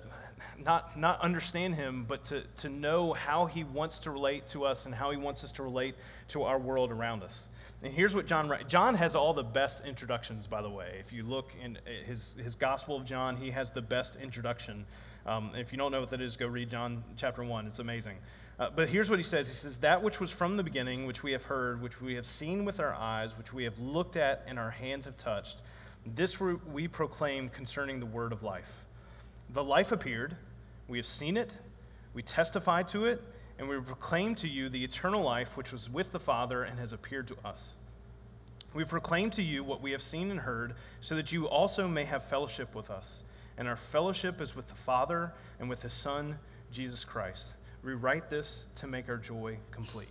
not, 0.64 0.98
not 0.98 1.22
understand 1.22 1.76
Him, 1.76 2.06
but 2.08 2.24
to, 2.26 2.42
to 2.58 2.70
know 2.70 3.14
how 3.14 3.46
He 3.46 3.64
wants 3.64 4.00
to 4.00 4.12
relate 4.12 4.48
to 4.48 4.66
us 4.66 4.86
and 4.86 4.96
how 4.96 5.12
He 5.12 5.18
wants 5.18 5.44
us 5.44 5.52
to 5.54 5.64
relate 5.64 5.96
to 6.30 6.44
our 6.44 6.58
world 6.58 6.92
around 6.92 7.24
us. 7.24 7.50
And 7.84 7.94
here's 7.94 8.16
what 8.16 8.26
John 8.26 8.50
writes. 8.50 8.66
John 8.68 8.96
has 8.96 9.16
all 9.16 9.34
the 9.34 9.44
best 9.44 9.86
introductions, 9.86 10.48
by 10.48 10.62
the 10.62 10.70
way. 10.70 10.98
If 11.00 11.14
you 11.14 11.24
look 11.24 11.54
in 11.64 11.78
eh, 11.86 12.06
his, 12.08 12.34
his 12.34 12.56
Gospel 12.56 12.96
of 12.96 13.06
John, 13.06 13.38
he 13.38 13.52
has 13.52 13.72
the 13.72 13.84
best 13.84 14.20
introduction 14.20 14.86
um, 15.28 15.52
if 15.56 15.74
you 15.74 15.78
don't 15.78 15.92
know 15.92 16.00
what 16.00 16.10
that 16.12 16.22
is, 16.22 16.38
go 16.38 16.48
read 16.48 16.70
John 16.70 17.04
chapter 17.18 17.44
1. 17.44 17.68
It's 17.68 17.80
amazing. 17.80 18.16
Uh, 18.58 18.70
but 18.74 18.90
here's 18.90 19.10
what 19.10 19.20
he 19.20 19.24
says 19.24 19.48
He 19.48 19.54
says, 19.54 19.80
That 19.80 20.02
which 20.02 20.20
was 20.22 20.32
from 20.32 20.58
the 20.58 20.64
beginning, 20.64 21.06
which 21.06 21.22
we 21.22 21.34
have 21.34 21.46
heard, 21.46 21.82
which 21.82 22.02
we 22.02 22.16
have 22.16 22.26
seen 22.26 22.64
with 22.64 22.80
our 22.80 22.94
eyes, 22.94 23.38
which 23.38 23.54
we 23.54 23.66
have 23.66 23.78
looked 23.80 24.16
at 24.16 24.46
and 24.48 24.58
our 24.58 24.72
hands 24.72 25.06
have 25.06 25.18
touched, 25.18 25.58
this 26.06 26.40
we 26.40 26.88
proclaim 26.88 27.50
concerning 27.50 28.00
the 28.00 28.06
word 28.06 28.32
of 28.32 28.42
life. 28.42 28.86
The 29.50 29.64
life 29.64 29.92
appeared, 29.92 30.38
we 30.88 30.98
have 30.98 31.06
seen 31.06 31.36
it, 31.36 31.58
we 32.14 32.22
testify 32.22 32.84
to 32.84 33.06
it, 33.06 33.22
and 33.60 33.68
we 33.68 33.80
proclaim 33.82 34.34
to 34.36 34.48
you 34.48 34.70
the 34.70 34.84
eternal 34.84 35.22
life 35.22 35.58
which 35.58 35.74
was 35.74 35.90
with 35.90 36.14
the 36.14 36.20
Father 36.20 36.64
and 36.64 36.80
has 36.80 36.94
appeared 36.94 37.28
to 37.28 37.36
us. 37.44 37.76
We 38.74 38.86
proclaim 38.86 39.30
to 39.32 39.42
you 39.42 39.64
what 39.64 39.82
we 39.82 39.92
have 39.92 40.02
seen 40.02 40.32
and 40.32 40.40
heard, 40.40 40.76
so 41.02 41.16
that 41.16 41.34
you 41.34 41.48
also 41.48 41.88
may 41.88 42.06
have 42.06 42.24
fellowship 42.24 42.74
with 42.74 42.90
us 42.90 43.24
and 43.58 43.68
our 43.68 43.76
fellowship 43.76 44.42
is 44.42 44.56
with 44.56 44.68
the 44.68 44.76
Father 44.76 45.34
and 45.60 45.70
with 45.70 45.84
His 45.84 45.94
Son, 45.94 46.38
Jesus 46.72 47.04
Christ. 47.06 47.54
We 47.84 47.94
write 47.94 48.30
this 48.30 48.66
to 48.76 48.88
make 48.88 49.10
our 49.10 49.18
joy 49.18 49.58
complete. 49.72 50.08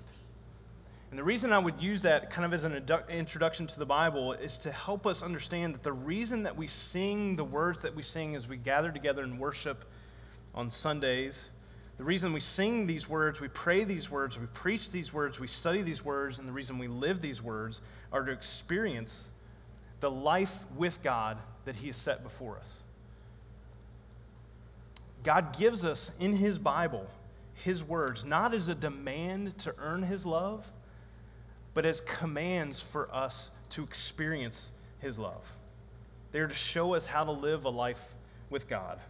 And 1.11 1.19
the 1.19 1.25
reason 1.25 1.53
I 1.53 1.59
would 1.59 1.81
use 1.81 2.03
that 2.03 2.31
kind 2.31 2.45
of 2.45 2.53
as 2.53 2.65
an 2.65 2.85
introduction 3.09 3.67
to 3.69 3.79
the 3.79 3.87
Bible 3.87 4.33
is 4.33 4.59
to 4.59 4.73
help 4.73 5.07
us 5.07 5.23
understand 5.23 5.75
that 5.75 5.85
the 5.85 5.93
reason 5.93 6.43
that 6.43 6.57
we 6.57 6.67
sing 6.67 7.37
the 7.37 7.45
words 7.45 7.83
that 7.83 7.95
we 7.95 8.03
sing 8.03 8.35
as 8.35 8.49
we 8.49 8.57
gather 8.57 8.91
together 8.91 9.23
and 9.23 9.39
worship 9.39 9.85
on 10.55 10.71
Sundays, 10.71 11.51
the 11.97 12.05
reason 12.05 12.33
we 12.33 12.41
sing 12.41 12.87
these 12.87 13.09
words, 13.09 13.41
we 13.41 13.49
pray 13.49 13.85
these 13.85 14.11
words, 14.11 14.39
we 14.39 14.47
preach 14.47 14.91
these 14.91 15.13
words, 15.13 15.39
we 15.39 15.47
study 15.47 15.83
these 15.83 16.05
words, 16.05 16.39
and 16.39 16.49
the 16.49 16.53
reason 16.53 16.79
we 16.79 16.89
live 16.89 17.23
these 17.23 17.41
words 17.41 17.81
are 18.13 18.25
to 18.25 18.33
experience 18.33 19.31
the 20.01 20.11
life 20.11 20.65
with 20.77 21.03
God 21.03 21.39
that 21.65 21.77
He 21.77 21.87
has 21.87 21.97
set 21.97 22.23
before 22.23 22.59
us. 22.59 22.83
God 25.27 25.59
gives 25.59 25.85
us 25.85 26.17
in 26.21 26.35
His 26.35 26.57
Bible 26.57 27.05
His 27.53 27.83
words, 27.83 28.25
not 28.25 28.55
as 28.55 28.69
a 28.69 28.77
demand 28.77 29.59
to 29.59 29.75
earn 29.79 30.05
His 30.05 30.25
love, 30.25 30.71
but 31.75 31.85
as 31.85 32.01
commands 32.01 32.81
for 32.81 33.13
us 33.13 33.51
to 33.71 33.83
experience 33.83 34.71
His 35.01 35.19
love. 35.19 35.53
They're 36.31 36.47
to 36.47 36.55
show 36.55 36.95
us 36.95 37.07
how 37.07 37.25
to 37.25 37.33
live 37.33 37.65
a 37.65 37.71
life 37.71 38.15
with 38.51 38.69
God. 38.69 39.01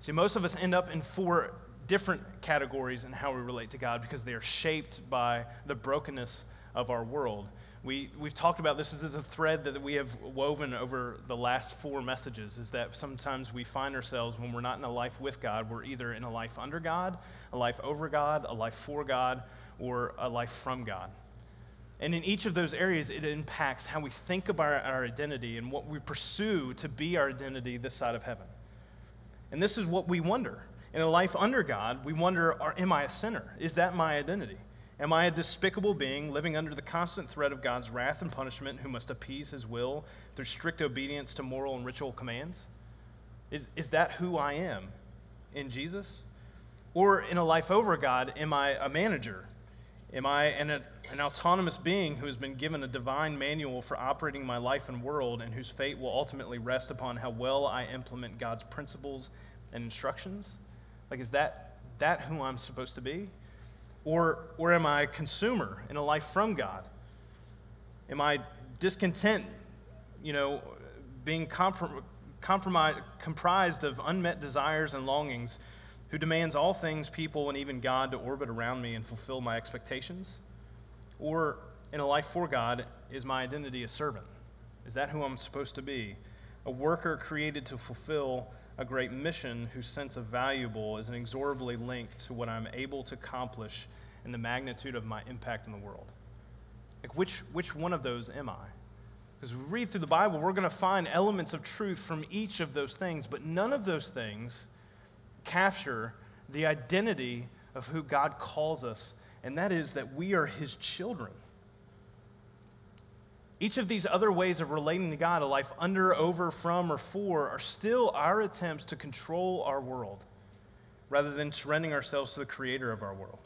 See, 0.00 0.10
most 0.10 0.34
of 0.34 0.44
us 0.44 0.56
end 0.56 0.74
up 0.74 0.92
in 0.92 1.00
four 1.00 1.52
different 1.86 2.22
categories 2.42 3.04
in 3.04 3.12
how 3.12 3.32
we 3.32 3.40
relate 3.40 3.70
to 3.70 3.78
God 3.78 4.02
because 4.02 4.24
they 4.24 4.32
are 4.32 4.40
shaped 4.40 5.08
by 5.08 5.44
the 5.66 5.76
brokenness 5.76 6.42
of 6.74 6.90
our 6.90 7.04
world. 7.04 7.46
We, 7.86 8.10
we've 8.18 8.34
talked 8.34 8.58
about 8.58 8.76
this, 8.76 8.90
this 8.90 9.04
is 9.04 9.14
a 9.14 9.22
thread 9.22 9.62
that 9.62 9.80
we 9.80 9.94
have 9.94 10.12
woven 10.20 10.74
over 10.74 11.20
the 11.28 11.36
last 11.36 11.72
four 11.72 12.02
messages 12.02 12.58
is 12.58 12.72
that 12.72 12.96
sometimes 12.96 13.54
we 13.54 13.62
find 13.62 13.94
ourselves 13.94 14.36
when 14.40 14.52
we're 14.52 14.60
not 14.60 14.76
in 14.76 14.82
a 14.82 14.90
life 14.90 15.20
with 15.20 15.40
God, 15.40 15.70
we're 15.70 15.84
either 15.84 16.12
in 16.12 16.24
a 16.24 16.30
life 16.30 16.58
under 16.58 16.80
God, 16.80 17.16
a 17.52 17.56
life 17.56 17.78
over 17.84 18.08
God, 18.08 18.44
a 18.48 18.52
life 18.52 18.74
for 18.74 19.04
God, 19.04 19.44
or 19.78 20.14
a 20.18 20.28
life 20.28 20.50
from 20.50 20.82
God. 20.82 21.12
And 22.00 22.12
in 22.12 22.24
each 22.24 22.44
of 22.44 22.54
those 22.54 22.74
areas, 22.74 23.08
it 23.08 23.24
impacts 23.24 23.86
how 23.86 24.00
we 24.00 24.10
think 24.10 24.48
about 24.48 24.84
our 24.84 25.04
identity 25.04 25.56
and 25.56 25.70
what 25.70 25.86
we 25.86 26.00
pursue 26.00 26.74
to 26.74 26.88
be 26.88 27.16
our 27.16 27.28
identity 27.28 27.76
this 27.76 27.94
side 27.94 28.16
of 28.16 28.24
heaven. 28.24 28.46
And 29.52 29.62
this 29.62 29.78
is 29.78 29.86
what 29.86 30.08
we 30.08 30.18
wonder. 30.18 30.58
In 30.92 31.02
a 31.02 31.08
life 31.08 31.36
under 31.36 31.62
God, 31.62 32.04
we 32.04 32.12
wonder 32.12 32.60
are, 32.60 32.74
Am 32.76 32.90
I 32.90 33.04
a 33.04 33.08
sinner? 33.08 33.54
Is 33.60 33.74
that 33.74 33.94
my 33.94 34.16
identity? 34.16 34.58
Am 34.98 35.12
I 35.12 35.26
a 35.26 35.30
despicable 35.30 35.92
being 35.92 36.32
living 36.32 36.56
under 36.56 36.74
the 36.74 36.82
constant 36.82 37.28
threat 37.28 37.52
of 37.52 37.62
God's 37.62 37.90
wrath 37.90 38.22
and 38.22 38.32
punishment 38.32 38.80
who 38.80 38.88
must 38.88 39.10
appease 39.10 39.50
his 39.50 39.66
will 39.66 40.04
through 40.34 40.46
strict 40.46 40.80
obedience 40.80 41.34
to 41.34 41.42
moral 41.42 41.76
and 41.76 41.84
ritual 41.84 42.12
commands? 42.12 42.66
Is, 43.50 43.68
is 43.76 43.90
that 43.90 44.12
who 44.12 44.38
I 44.38 44.54
am 44.54 44.88
in 45.54 45.68
Jesus? 45.68 46.24
Or 46.94 47.20
in 47.20 47.36
a 47.36 47.44
life 47.44 47.70
over 47.70 47.96
God, 47.98 48.32
am 48.38 48.54
I 48.54 48.70
a 48.70 48.88
manager? 48.88 49.44
Am 50.14 50.24
I 50.24 50.44
an, 50.44 50.70
an 50.70 51.20
autonomous 51.20 51.76
being 51.76 52.16
who 52.16 52.26
has 52.26 52.38
been 52.38 52.54
given 52.54 52.82
a 52.82 52.86
divine 52.86 53.36
manual 53.36 53.82
for 53.82 53.98
operating 53.98 54.46
my 54.46 54.56
life 54.56 54.88
and 54.88 55.02
world 55.02 55.42
and 55.42 55.52
whose 55.52 55.70
fate 55.70 55.98
will 55.98 56.08
ultimately 56.08 56.56
rest 56.56 56.90
upon 56.90 57.18
how 57.18 57.28
well 57.28 57.66
I 57.66 57.84
implement 57.84 58.38
God's 58.38 58.64
principles 58.64 59.28
and 59.74 59.84
instructions? 59.84 60.58
Like, 61.10 61.20
is 61.20 61.32
that, 61.32 61.76
that 61.98 62.22
who 62.22 62.40
I'm 62.40 62.56
supposed 62.56 62.94
to 62.94 63.02
be? 63.02 63.28
Or, 64.06 64.38
or 64.56 64.72
am 64.72 64.86
I 64.86 65.02
a 65.02 65.06
consumer 65.08 65.82
in 65.90 65.96
a 65.96 66.02
life 66.02 66.24
from 66.24 66.54
God? 66.54 66.84
Am 68.08 68.20
I 68.20 68.38
discontent, 68.78 69.44
you 70.22 70.32
know, 70.32 70.62
being 71.24 71.48
comprom- 71.48 72.04
comprised 72.40 73.82
of 73.82 74.00
unmet 74.06 74.40
desires 74.40 74.94
and 74.94 75.04
longings 75.04 75.58
who 76.10 76.18
demands 76.18 76.54
all 76.54 76.72
things, 76.72 77.10
people, 77.10 77.48
and 77.48 77.58
even 77.58 77.80
God 77.80 78.12
to 78.12 78.16
orbit 78.16 78.48
around 78.48 78.80
me 78.80 78.94
and 78.94 79.04
fulfill 79.04 79.40
my 79.40 79.56
expectations? 79.56 80.38
Or 81.18 81.58
in 81.92 81.98
a 81.98 82.06
life 82.06 82.26
for 82.26 82.46
God, 82.46 82.86
is 83.10 83.24
my 83.24 83.42
identity 83.42 83.82
a 83.82 83.88
servant? 83.88 84.26
Is 84.86 84.94
that 84.94 85.08
who 85.08 85.24
I'm 85.24 85.36
supposed 85.36 85.74
to 85.74 85.82
be? 85.82 86.14
A 86.64 86.70
worker 86.70 87.16
created 87.16 87.66
to 87.66 87.76
fulfill 87.76 88.46
a 88.78 88.84
great 88.84 89.10
mission 89.10 89.68
whose 89.72 89.86
sense 89.86 90.16
of 90.16 90.24
valuable 90.24 90.98
is 90.98 91.08
inexorably 91.08 91.76
linked 91.76 92.26
to 92.26 92.34
what 92.34 92.48
I'm 92.48 92.68
able 92.74 93.02
to 93.04 93.14
accomplish 93.14 93.86
and 94.24 94.34
the 94.34 94.38
magnitude 94.38 94.94
of 94.94 95.04
my 95.04 95.22
impact 95.28 95.66
in 95.66 95.72
the 95.72 95.78
world. 95.78 96.06
Like, 97.02 97.16
which, 97.16 97.38
which 97.52 97.74
one 97.74 97.92
of 97.92 98.02
those 98.02 98.28
am 98.28 98.48
I? 98.48 98.66
Because 99.38 99.54
we 99.54 99.62
read 99.64 99.90
through 99.90 100.00
the 100.00 100.06
Bible, 100.06 100.40
we're 100.40 100.52
going 100.52 100.64
to 100.64 100.70
find 100.70 101.08
elements 101.08 101.52
of 101.52 101.62
truth 101.62 101.98
from 101.98 102.24
each 102.30 102.60
of 102.60 102.74
those 102.74 102.96
things, 102.96 103.26
but 103.26 103.44
none 103.44 103.72
of 103.72 103.84
those 103.84 104.10
things 104.10 104.68
capture 105.44 106.14
the 106.48 106.66
identity 106.66 107.48
of 107.74 107.88
who 107.88 108.02
God 108.02 108.38
calls 108.38 108.82
us, 108.84 109.14
and 109.44 109.56
that 109.58 109.72
is 109.72 109.92
that 109.92 110.14
we 110.14 110.34
are 110.34 110.46
His 110.46 110.74
children. 110.76 111.32
Each 113.58 113.78
of 113.78 113.88
these 113.88 114.06
other 114.06 114.30
ways 114.30 114.60
of 114.60 114.70
relating 114.70 115.10
to 115.10 115.16
God, 115.16 115.40
a 115.42 115.46
life 115.46 115.72
under, 115.78 116.14
over, 116.14 116.50
from, 116.50 116.92
or 116.92 116.98
for, 116.98 117.48
are 117.48 117.58
still 117.58 118.10
our 118.14 118.42
attempts 118.42 118.84
to 118.86 118.96
control 118.96 119.62
our 119.64 119.80
world 119.80 120.24
rather 121.08 121.30
than 121.30 121.52
surrendering 121.52 121.94
ourselves 121.94 122.34
to 122.34 122.40
the 122.40 122.46
creator 122.46 122.90
of 122.90 123.02
our 123.02 123.14
world. 123.14 123.38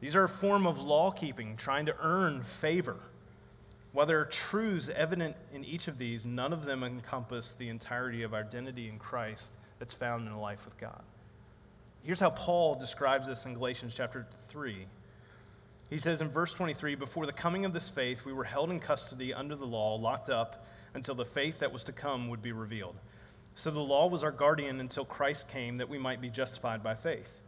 These 0.00 0.16
are 0.16 0.24
a 0.24 0.28
form 0.28 0.66
of 0.66 0.80
law 0.80 1.10
keeping, 1.10 1.56
trying 1.56 1.86
to 1.86 1.96
earn 2.00 2.42
favor. 2.42 2.96
While 3.92 4.06
there 4.06 4.20
are 4.20 4.26
truths 4.26 4.88
evident 4.88 5.36
in 5.52 5.64
each 5.64 5.88
of 5.88 5.98
these, 5.98 6.24
none 6.24 6.52
of 6.52 6.64
them 6.64 6.84
encompass 6.84 7.54
the 7.54 7.68
entirety 7.68 8.22
of 8.22 8.32
our 8.32 8.40
identity 8.40 8.88
in 8.88 8.98
Christ 8.98 9.52
that's 9.78 9.92
found 9.92 10.26
in 10.26 10.32
a 10.32 10.40
life 10.40 10.64
with 10.64 10.78
God. 10.78 11.02
Here's 12.02 12.20
how 12.20 12.30
Paul 12.30 12.76
describes 12.76 13.26
this 13.26 13.44
in 13.44 13.54
Galatians 13.54 13.94
chapter 13.94 14.26
3. 14.48 14.86
He 15.90 15.98
says 15.98 16.22
in 16.22 16.28
verse 16.28 16.54
23 16.54 16.94
Before 16.94 17.26
the 17.26 17.32
coming 17.32 17.64
of 17.64 17.72
this 17.72 17.90
faith, 17.90 18.24
we 18.24 18.32
were 18.32 18.44
held 18.44 18.70
in 18.70 18.80
custody 18.80 19.34
under 19.34 19.56
the 19.56 19.66
law, 19.66 19.96
locked 19.96 20.30
up 20.30 20.64
until 20.94 21.16
the 21.16 21.24
faith 21.24 21.58
that 21.58 21.72
was 21.72 21.84
to 21.84 21.92
come 21.92 22.28
would 22.28 22.40
be 22.40 22.52
revealed. 22.52 22.96
So 23.56 23.70
the 23.70 23.80
law 23.80 24.06
was 24.06 24.24
our 24.24 24.30
guardian 24.30 24.80
until 24.80 25.04
Christ 25.04 25.48
came 25.48 25.76
that 25.76 25.88
we 25.88 25.98
might 25.98 26.20
be 26.20 26.30
justified 26.30 26.82
by 26.82 26.94
faith. 26.94 27.40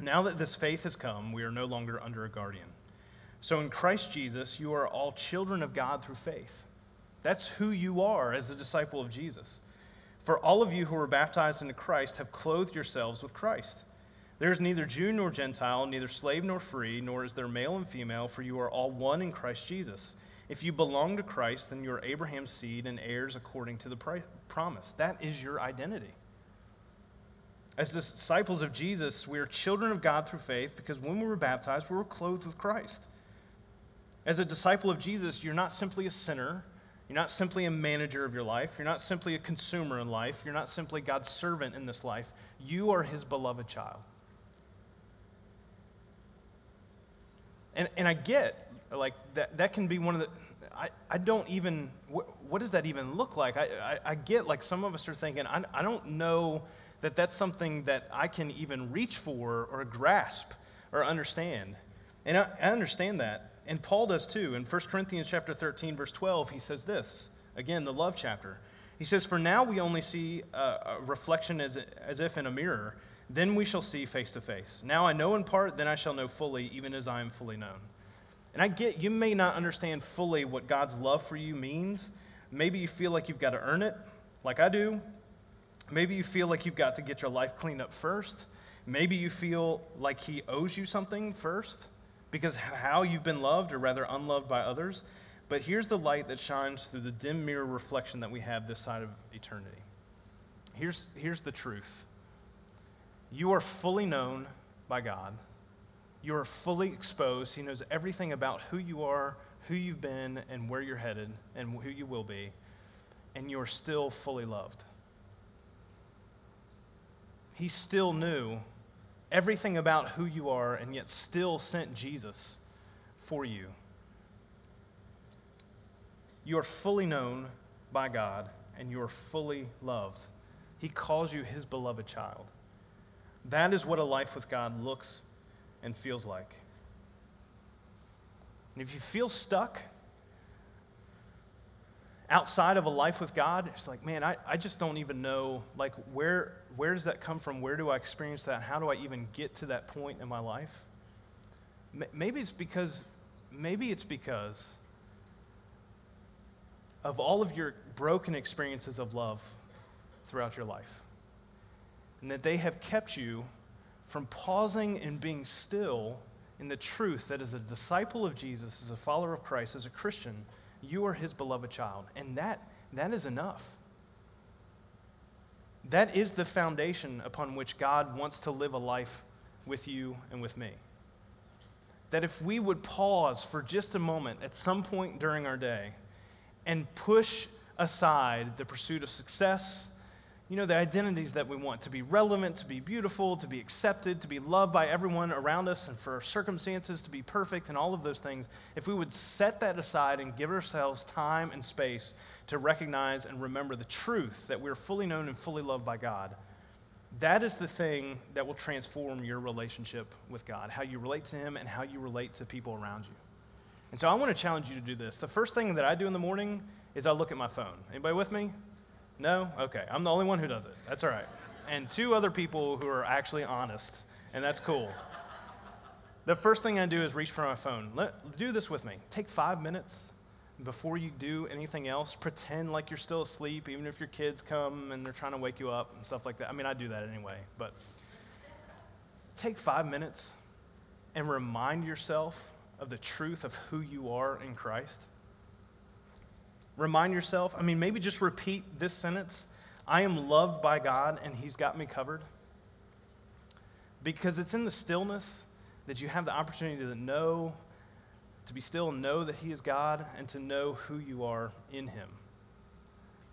Now 0.00 0.22
that 0.22 0.38
this 0.38 0.56
faith 0.56 0.82
has 0.82 0.96
come, 0.96 1.32
we 1.32 1.44
are 1.44 1.52
no 1.52 1.64
longer 1.64 2.02
under 2.02 2.24
a 2.24 2.28
guardian. 2.28 2.66
So 3.40 3.60
in 3.60 3.70
Christ 3.70 4.12
Jesus, 4.12 4.58
you 4.58 4.72
are 4.74 4.88
all 4.88 5.12
children 5.12 5.62
of 5.62 5.72
God 5.72 6.04
through 6.04 6.16
faith. 6.16 6.64
That's 7.22 7.48
who 7.48 7.70
you 7.70 8.02
are 8.02 8.32
as 8.32 8.50
a 8.50 8.54
disciple 8.54 9.00
of 9.00 9.10
Jesus. 9.10 9.60
For 10.18 10.38
all 10.38 10.62
of 10.62 10.72
you 10.72 10.86
who 10.86 10.96
were 10.96 11.06
baptized 11.06 11.62
into 11.62 11.74
Christ 11.74 12.18
have 12.18 12.32
clothed 12.32 12.74
yourselves 12.74 13.22
with 13.22 13.34
Christ. 13.34 13.84
There 14.38 14.50
is 14.50 14.60
neither 14.60 14.84
Jew 14.84 15.12
nor 15.12 15.30
Gentile, 15.30 15.86
neither 15.86 16.08
slave 16.08 16.44
nor 16.44 16.58
free, 16.58 17.00
nor 17.00 17.24
is 17.24 17.34
there 17.34 17.48
male 17.48 17.76
and 17.76 17.86
female, 17.86 18.28
for 18.28 18.42
you 18.42 18.58
are 18.60 18.70
all 18.70 18.90
one 18.90 19.22
in 19.22 19.32
Christ 19.32 19.68
Jesus. 19.68 20.14
If 20.48 20.62
you 20.62 20.72
belong 20.72 21.16
to 21.16 21.22
Christ, 21.22 21.70
then 21.70 21.82
you 21.82 21.92
are 21.92 22.04
Abraham's 22.04 22.50
seed 22.50 22.86
and 22.86 23.00
heirs 23.00 23.36
according 23.36 23.78
to 23.78 23.88
the 23.88 24.22
promise. 24.48 24.92
That 24.92 25.22
is 25.22 25.42
your 25.42 25.60
identity. 25.60 26.14
As 27.78 27.92
disciples 27.92 28.62
of 28.62 28.72
Jesus, 28.72 29.26
we 29.26 29.38
are 29.38 29.46
children 29.46 29.90
of 29.90 30.00
God 30.00 30.28
through 30.28 30.40
faith 30.40 30.76
because 30.76 30.98
when 30.98 31.18
we 31.20 31.26
were 31.26 31.36
baptized, 31.36 31.88
we 31.88 31.96
were 31.96 32.04
clothed 32.04 32.44
with 32.44 32.58
Christ. 32.58 33.08
As 34.26 34.38
a 34.38 34.44
disciple 34.44 34.90
of 34.90 34.98
Jesus, 34.98 35.42
you're 35.42 35.54
not 35.54 35.72
simply 35.72 36.06
a 36.06 36.10
sinner 36.10 36.64
you're 37.08 37.16
not 37.16 37.30
simply 37.30 37.66
a 37.66 37.70
manager 37.70 38.24
of 38.24 38.32
your 38.32 38.42
life. 38.42 38.76
You're 38.78 38.86
not 38.86 39.00
simply 39.00 39.34
a 39.34 39.38
consumer 39.38 40.00
in 40.00 40.08
life. 40.08 40.42
You're 40.44 40.54
not 40.54 40.68
simply 40.68 41.00
God's 41.00 41.28
servant 41.28 41.74
in 41.74 41.86
this 41.86 42.02
life. 42.02 42.32
You 42.58 42.90
are 42.90 43.02
his 43.02 43.24
beloved 43.24 43.68
child. 43.68 44.00
And, 47.76 47.88
and 47.96 48.06
I 48.06 48.14
get, 48.14 48.72
like, 48.92 49.14
that, 49.34 49.56
that 49.58 49.72
can 49.72 49.88
be 49.88 49.98
one 49.98 50.14
of 50.14 50.20
the, 50.20 50.28
I, 50.76 50.88
I 51.10 51.18
don't 51.18 51.48
even, 51.48 51.90
what, 52.08 52.26
what 52.48 52.60
does 52.60 52.72
that 52.72 52.86
even 52.86 53.14
look 53.14 53.36
like? 53.36 53.56
I, 53.56 53.64
I, 53.64 53.98
I, 54.04 54.14
get, 54.14 54.46
like, 54.46 54.62
some 54.62 54.84
of 54.84 54.94
us 54.94 55.08
are 55.08 55.14
thinking, 55.14 55.46
I, 55.46 55.64
I 55.72 55.82
don't 55.82 56.06
know 56.10 56.62
that 57.00 57.16
that's 57.16 57.34
something 57.34 57.84
that 57.84 58.08
I 58.12 58.28
can 58.28 58.50
even 58.52 58.92
reach 58.92 59.18
for 59.18 59.68
or 59.70 59.84
grasp 59.84 60.52
or 60.92 61.04
understand. 61.04 61.76
And 62.24 62.38
I, 62.38 62.48
I 62.60 62.70
understand 62.70 63.20
that. 63.20 63.52
And 63.66 63.82
Paul 63.82 64.06
does 64.06 64.26
too. 64.26 64.54
In 64.54 64.64
1 64.64 64.82
Corinthians 64.82 65.26
chapter 65.26 65.54
13, 65.54 65.96
verse 65.96 66.12
12, 66.12 66.50
he 66.50 66.58
says 66.58 66.84
this. 66.84 67.30
Again, 67.56 67.84
the 67.84 67.92
love 67.92 68.16
chapter. 68.16 68.58
He 68.98 69.04
says, 69.04 69.26
For 69.26 69.38
now 69.38 69.64
we 69.64 69.80
only 69.80 70.00
see 70.00 70.42
a, 70.52 70.58
a 70.58 70.98
reflection 71.00 71.60
as, 71.60 71.76
as 71.76 72.20
if 72.20 72.38
in 72.38 72.46
a 72.46 72.50
mirror. 72.50 72.96
Then 73.30 73.54
we 73.54 73.64
shall 73.64 73.82
see 73.82 74.04
face 74.06 74.32
to 74.32 74.40
face. 74.40 74.82
Now 74.86 75.06
I 75.06 75.12
know 75.12 75.34
in 75.34 75.44
part, 75.44 75.76
then 75.76 75.88
I 75.88 75.94
shall 75.94 76.14
know 76.14 76.28
fully, 76.28 76.70
even 76.72 76.94
as 76.94 77.08
I 77.08 77.20
am 77.20 77.30
fully 77.30 77.56
known. 77.56 77.80
And 78.52 78.62
I 78.62 78.68
get 78.68 79.02
you 79.02 79.10
may 79.10 79.34
not 79.34 79.54
understand 79.54 80.02
fully 80.02 80.44
what 80.44 80.66
God's 80.66 80.96
love 80.96 81.22
for 81.22 81.36
you 81.36 81.54
means. 81.54 82.10
Maybe 82.52 82.78
you 82.78 82.88
feel 82.88 83.10
like 83.10 83.28
you've 83.28 83.40
got 83.40 83.50
to 83.50 83.60
earn 83.60 83.82
it, 83.82 83.96
like 84.44 84.60
I 84.60 84.68
do. 84.68 85.00
Maybe 85.90 86.14
you 86.14 86.22
feel 86.22 86.46
like 86.46 86.64
you've 86.64 86.76
got 86.76 86.96
to 86.96 87.02
get 87.02 87.22
your 87.22 87.30
life 87.30 87.56
cleaned 87.56 87.82
up 87.82 87.92
first. 87.92 88.46
Maybe 88.86 89.16
you 89.16 89.30
feel 89.30 89.80
like 89.98 90.20
He 90.20 90.42
owes 90.48 90.76
you 90.76 90.84
something 90.84 91.32
first 91.32 91.88
because 92.30 92.56
how 92.56 93.02
you've 93.02 93.22
been 93.22 93.40
loved, 93.40 93.72
or 93.72 93.78
rather 93.78 94.06
unloved 94.08 94.48
by 94.48 94.60
others. 94.60 95.02
But 95.48 95.62
here's 95.62 95.86
the 95.86 95.98
light 95.98 96.28
that 96.28 96.40
shines 96.40 96.86
through 96.86 97.02
the 97.02 97.12
dim 97.12 97.44
mirror 97.44 97.64
reflection 97.64 98.20
that 98.20 98.30
we 98.30 98.40
have 98.40 98.66
this 98.66 98.80
side 98.80 99.02
of 99.02 99.10
eternity. 99.32 99.78
Here's, 100.74 101.06
here's 101.14 101.42
the 101.42 101.52
truth 101.52 102.04
you 103.34 103.52
are 103.52 103.60
fully 103.60 104.06
known 104.06 104.46
by 104.88 105.00
God, 105.00 105.36
you 106.22 106.34
are 106.36 106.44
fully 106.44 106.88
exposed. 106.88 107.54
He 107.54 107.62
knows 107.62 107.82
everything 107.90 108.32
about 108.32 108.62
who 108.62 108.78
you 108.78 109.02
are, 109.02 109.36
who 109.68 109.74
you've 109.74 110.00
been, 110.00 110.40
and 110.48 110.70
where 110.70 110.80
you're 110.80 110.96
headed, 110.96 111.28
and 111.54 111.70
who 111.82 111.90
you 111.90 112.06
will 112.06 112.24
be, 112.24 112.50
and 113.34 113.50
you're 113.50 113.66
still 113.66 114.08
fully 114.08 114.44
loved. 114.44 114.84
He 117.54 117.68
still 117.68 118.12
knew 118.12 118.60
everything 119.30 119.76
about 119.76 120.10
who 120.10 120.24
you 120.24 120.48
are 120.48 120.74
and 120.74 120.94
yet 120.94 121.08
still 121.08 121.58
sent 121.58 121.94
Jesus 121.94 122.58
for 123.18 123.44
you. 123.44 123.66
You 126.44 126.58
are 126.58 126.64
fully 126.64 127.06
known 127.06 127.46
by 127.92 128.08
God 128.08 128.48
and 128.78 128.90
you 128.90 129.00
are 129.00 129.08
fully 129.08 129.66
loved. 129.82 130.20
He 130.78 130.88
calls 130.88 131.32
you 131.32 131.42
his 131.42 131.64
beloved 131.64 132.06
child. 132.06 132.46
That 133.50 133.74
is 133.74 133.84
what 133.84 133.98
a 133.98 134.04
life 134.04 134.34
with 134.34 134.48
God 134.48 134.82
looks 134.82 135.22
and 135.82 135.96
feels 135.96 136.24
like. 136.24 136.50
And 138.74 138.82
if 138.82 138.94
you 138.94 139.00
feel 139.00 139.28
stuck 139.28 139.80
outside 142.28 142.76
of 142.76 142.86
a 142.86 142.90
life 142.90 143.20
with 143.20 143.34
God, 143.34 143.68
it's 143.68 143.86
like, 143.86 144.04
man, 144.04 144.24
I, 144.24 144.36
I 144.46 144.56
just 144.56 144.78
don't 144.78 144.96
even 144.96 145.22
know, 145.22 145.62
like, 145.76 145.94
where, 146.12 146.54
where 146.76 146.94
does 146.94 147.04
that 147.04 147.20
come 147.20 147.38
from? 147.38 147.60
Where 147.60 147.76
do 147.76 147.90
I 147.90 147.96
experience 147.96 148.44
that? 148.44 148.62
How 148.62 148.80
do 148.80 148.90
I 148.90 148.94
even 148.96 149.28
get 149.32 149.54
to 149.56 149.66
that 149.66 149.88
point 149.88 150.20
in 150.20 150.28
my 150.28 150.40
life? 150.40 150.82
Maybe 152.12 152.40
it's 152.40 152.50
because, 152.50 153.04
maybe 153.52 153.92
it's 153.92 154.02
because 154.02 154.74
of 157.04 157.20
all 157.20 157.42
of 157.42 157.56
your 157.56 157.74
broken 157.94 158.34
experiences 158.34 158.98
of 158.98 159.14
love 159.14 159.48
throughout 160.26 160.56
your 160.56 160.66
life. 160.66 161.02
And 162.24 162.30
that 162.30 162.42
they 162.42 162.56
have 162.56 162.80
kept 162.80 163.18
you 163.18 163.44
from 164.06 164.24
pausing 164.24 164.98
and 164.98 165.20
being 165.20 165.44
still 165.44 166.20
in 166.58 166.68
the 166.68 166.76
truth 166.76 167.28
that 167.28 167.42
as 167.42 167.52
a 167.52 167.58
disciple 167.58 168.24
of 168.24 168.34
Jesus, 168.34 168.82
as 168.82 168.90
a 168.90 168.96
follower 168.96 169.34
of 169.34 169.42
Christ, 169.42 169.76
as 169.76 169.84
a 169.84 169.90
Christian, 169.90 170.46
you 170.80 171.04
are 171.04 171.12
his 171.12 171.34
beloved 171.34 171.70
child. 171.70 172.06
And 172.16 172.38
that, 172.38 172.66
that 172.94 173.12
is 173.12 173.26
enough. 173.26 173.76
That 175.90 176.16
is 176.16 176.32
the 176.32 176.46
foundation 176.46 177.20
upon 177.26 177.56
which 177.56 177.76
God 177.76 178.16
wants 178.16 178.40
to 178.40 178.50
live 178.50 178.72
a 178.72 178.78
life 178.78 179.22
with 179.66 179.86
you 179.86 180.16
and 180.32 180.40
with 180.40 180.56
me. 180.56 180.70
That 182.10 182.24
if 182.24 182.40
we 182.40 182.58
would 182.58 182.82
pause 182.82 183.44
for 183.44 183.60
just 183.60 183.94
a 183.94 183.98
moment 183.98 184.38
at 184.42 184.54
some 184.54 184.82
point 184.82 185.20
during 185.20 185.46
our 185.46 185.58
day 185.58 185.90
and 186.64 186.86
push 186.94 187.48
aside 187.76 188.56
the 188.56 188.64
pursuit 188.64 189.02
of 189.02 189.10
success, 189.10 189.88
you 190.48 190.56
know, 190.56 190.66
the 190.66 190.76
identities 190.76 191.34
that 191.34 191.48
we 191.48 191.56
want 191.56 191.82
to 191.82 191.90
be 191.90 192.02
relevant, 192.02 192.56
to 192.56 192.66
be 192.66 192.78
beautiful, 192.78 193.36
to 193.38 193.46
be 193.46 193.60
accepted, 193.60 194.20
to 194.20 194.28
be 194.28 194.38
loved 194.38 194.74
by 194.74 194.86
everyone 194.86 195.32
around 195.32 195.68
us, 195.68 195.88
and 195.88 195.98
for 195.98 196.14
our 196.14 196.20
circumstances 196.20 197.00
to 197.02 197.10
be 197.10 197.22
perfect, 197.22 197.70
and 197.70 197.78
all 197.78 197.94
of 197.94 198.02
those 198.02 198.20
things, 198.20 198.48
if 198.76 198.86
we 198.86 198.92
would 198.92 199.12
set 199.12 199.60
that 199.60 199.78
aside 199.78 200.20
and 200.20 200.36
give 200.36 200.50
ourselves 200.50 201.02
time 201.04 201.50
and 201.50 201.64
space 201.64 202.12
to 202.48 202.58
recognize 202.58 203.24
and 203.24 203.40
remember 203.40 203.74
the 203.74 203.84
truth 203.84 204.46
that 204.48 204.60
we're 204.60 204.74
fully 204.74 205.06
known 205.06 205.28
and 205.28 205.36
fully 205.36 205.62
loved 205.62 205.86
by 205.86 205.96
God, 205.96 206.34
that 207.20 207.42
is 207.42 207.56
the 207.56 207.68
thing 207.68 208.18
that 208.34 208.46
will 208.46 208.54
transform 208.54 209.24
your 209.24 209.40
relationship 209.40 210.14
with 210.28 210.44
God, 210.44 210.68
how 210.68 210.82
you 210.82 210.98
relate 210.98 211.24
to 211.26 211.36
Him 211.36 211.56
and 211.56 211.66
how 211.66 211.84
you 211.84 212.00
relate 212.00 212.34
to 212.34 212.44
people 212.44 212.74
around 212.74 213.04
you. 213.04 213.14
And 213.92 214.00
so 214.00 214.10
I 214.10 214.14
want 214.14 214.34
to 214.36 214.40
challenge 214.40 214.68
you 214.68 214.74
to 214.74 214.80
do 214.80 214.94
this. 214.94 215.16
The 215.16 215.28
first 215.28 215.54
thing 215.54 215.76
that 215.76 215.84
I 215.86 215.94
do 215.94 216.06
in 216.06 216.12
the 216.12 216.18
morning 216.18 216.60
is 216.94 217.06
I 217.06 217.12
look 217.12 217.32
at 217.32 217.38
my 217.38 217.46
phone. 217.48 217.76
Anybody 217.90 218.14
with 218.14 218.30
me? 218.30 218.50
No? 219.18 219.50
Okay. 219.58 219.84
I'm 219.90 220.02
the 220.02 220.10
only 220.10 220.24
one 220.24 220.38
who 220.38 220.46
does 220.48 220.64
it. 220.64 220.74
That's 220.88 221.04
all 221.04 221.10
right. 221.10 221.26
And 221.70 221.88
two 221.88 222.14
other 222.14 222.30
people 222.30 222.76
who 222.76 222.88
are 222.88 223.04
actually 223.04 223.44
honest, 223.44 223.96
and 224.32 224.44
that's 224.44 224.60
cool. 224.60 224.90
The 226.26 226.34
first 226.34 226.62
thing 226.62 226.78
I 226.78 226.86
do 226.86 227.02
is 227.02 227.14
reach 227.14 227.30
for 227.30 227.42
my 227.42 227.54
phone. 227.54 227.90
Let, 227.94 228.38
do 228.38 228.52
this 228.52 228.70
with 228.70 228.84
me. 228.84 228.94
Take 229.10 229.28
five 229.28 229.62
minutes 229.62 230.10
before 230.62 230.96
you 230.96 231.10
do 231.18 231.46
anything 231.48 231.88
else. 231.88 232.14
Pretend 232.14 232.72
like 232.72 232.90
you're 232.90 232.96
still 232.96 233.22
asleep, 233.22 233.68
even 233.68 233.86
if 233.86 234.00
your 234.00 234.08
kids 234.08 234.40
come 234.40 234.92
and 234.92 235.04
they're 235.04 235.12
trying 235.12 235.32
to 235.32 235.38
wake 235.38 235.60
you 235.60 235.70
up 235.70 235.94
and 235.94 236.04
stuff 236.04 236.24
like 236.24 236.38
that. 236.38 236.48
I 236.48 236.52
mean, 236.52 236.66
I 236.66 236.74
do 236.74 236.88
that 236.88 237.08
anyway, 237.08 237.36
but 237.58 237.72
take 239.36 239.58
five 239.58 239.86
minutes 239.86 240.32
and 241.14 241.28
remind 241.28 241.84
yourself 241.84 242.50
of 242.78 242.88
the 242.90 242.98
truth 242.98 243.44
of 243.44 243.54
who 243.54 243.80
you 243.80 244.10
are 244.12 244.40
in 244.46 244.54
Christ. 244.54 245.02
Remind 246.76 247.14
yourself, 247.14 247.54
I 247.58 247.62
mean, 247.62 247.78
maybe 247.78 248.00
just 248.00 248.20
repeat 248.20 248.64
this 248.78 248.92
sentence 248.92 249.46
I 249.86 250.02
am 250.02 250.28
loved 250.28 250.62
by 250.62 250.78
God 250.78 251.20
and 251.22 251.34
He's 251.34 251.56
got 251.56 251.76
me 251.76 251.86
covered. 251.86 252.22
Because 254.02 254.38
it's 254.38 254.54
in 254.54 254.64
the 254.64 254.70
stillness 254.70 255.44
that 255.86 256.00
you 256.00 256.08
have 256.08 256.24
the 256.24 256.32
opportunity 256.32 256.78
to 256.78 256.94
know, 256.94 257.54
to 258.46 258.54
be 258.54 258.60
still 258.60 258.88
and 258.88 259.02
know 259.02 259.24
that 259.24 259.36
He 259.36 259.52
is 259.52 259.60
God 259.60 260.04
and 260.18 260.28
to 260.28 260.38
know 260.38 260.74
who 260.74 260.98
you 260.98 261.24
are 261.24 261.52
in 261.72 261.86
Him. 261.86 262.08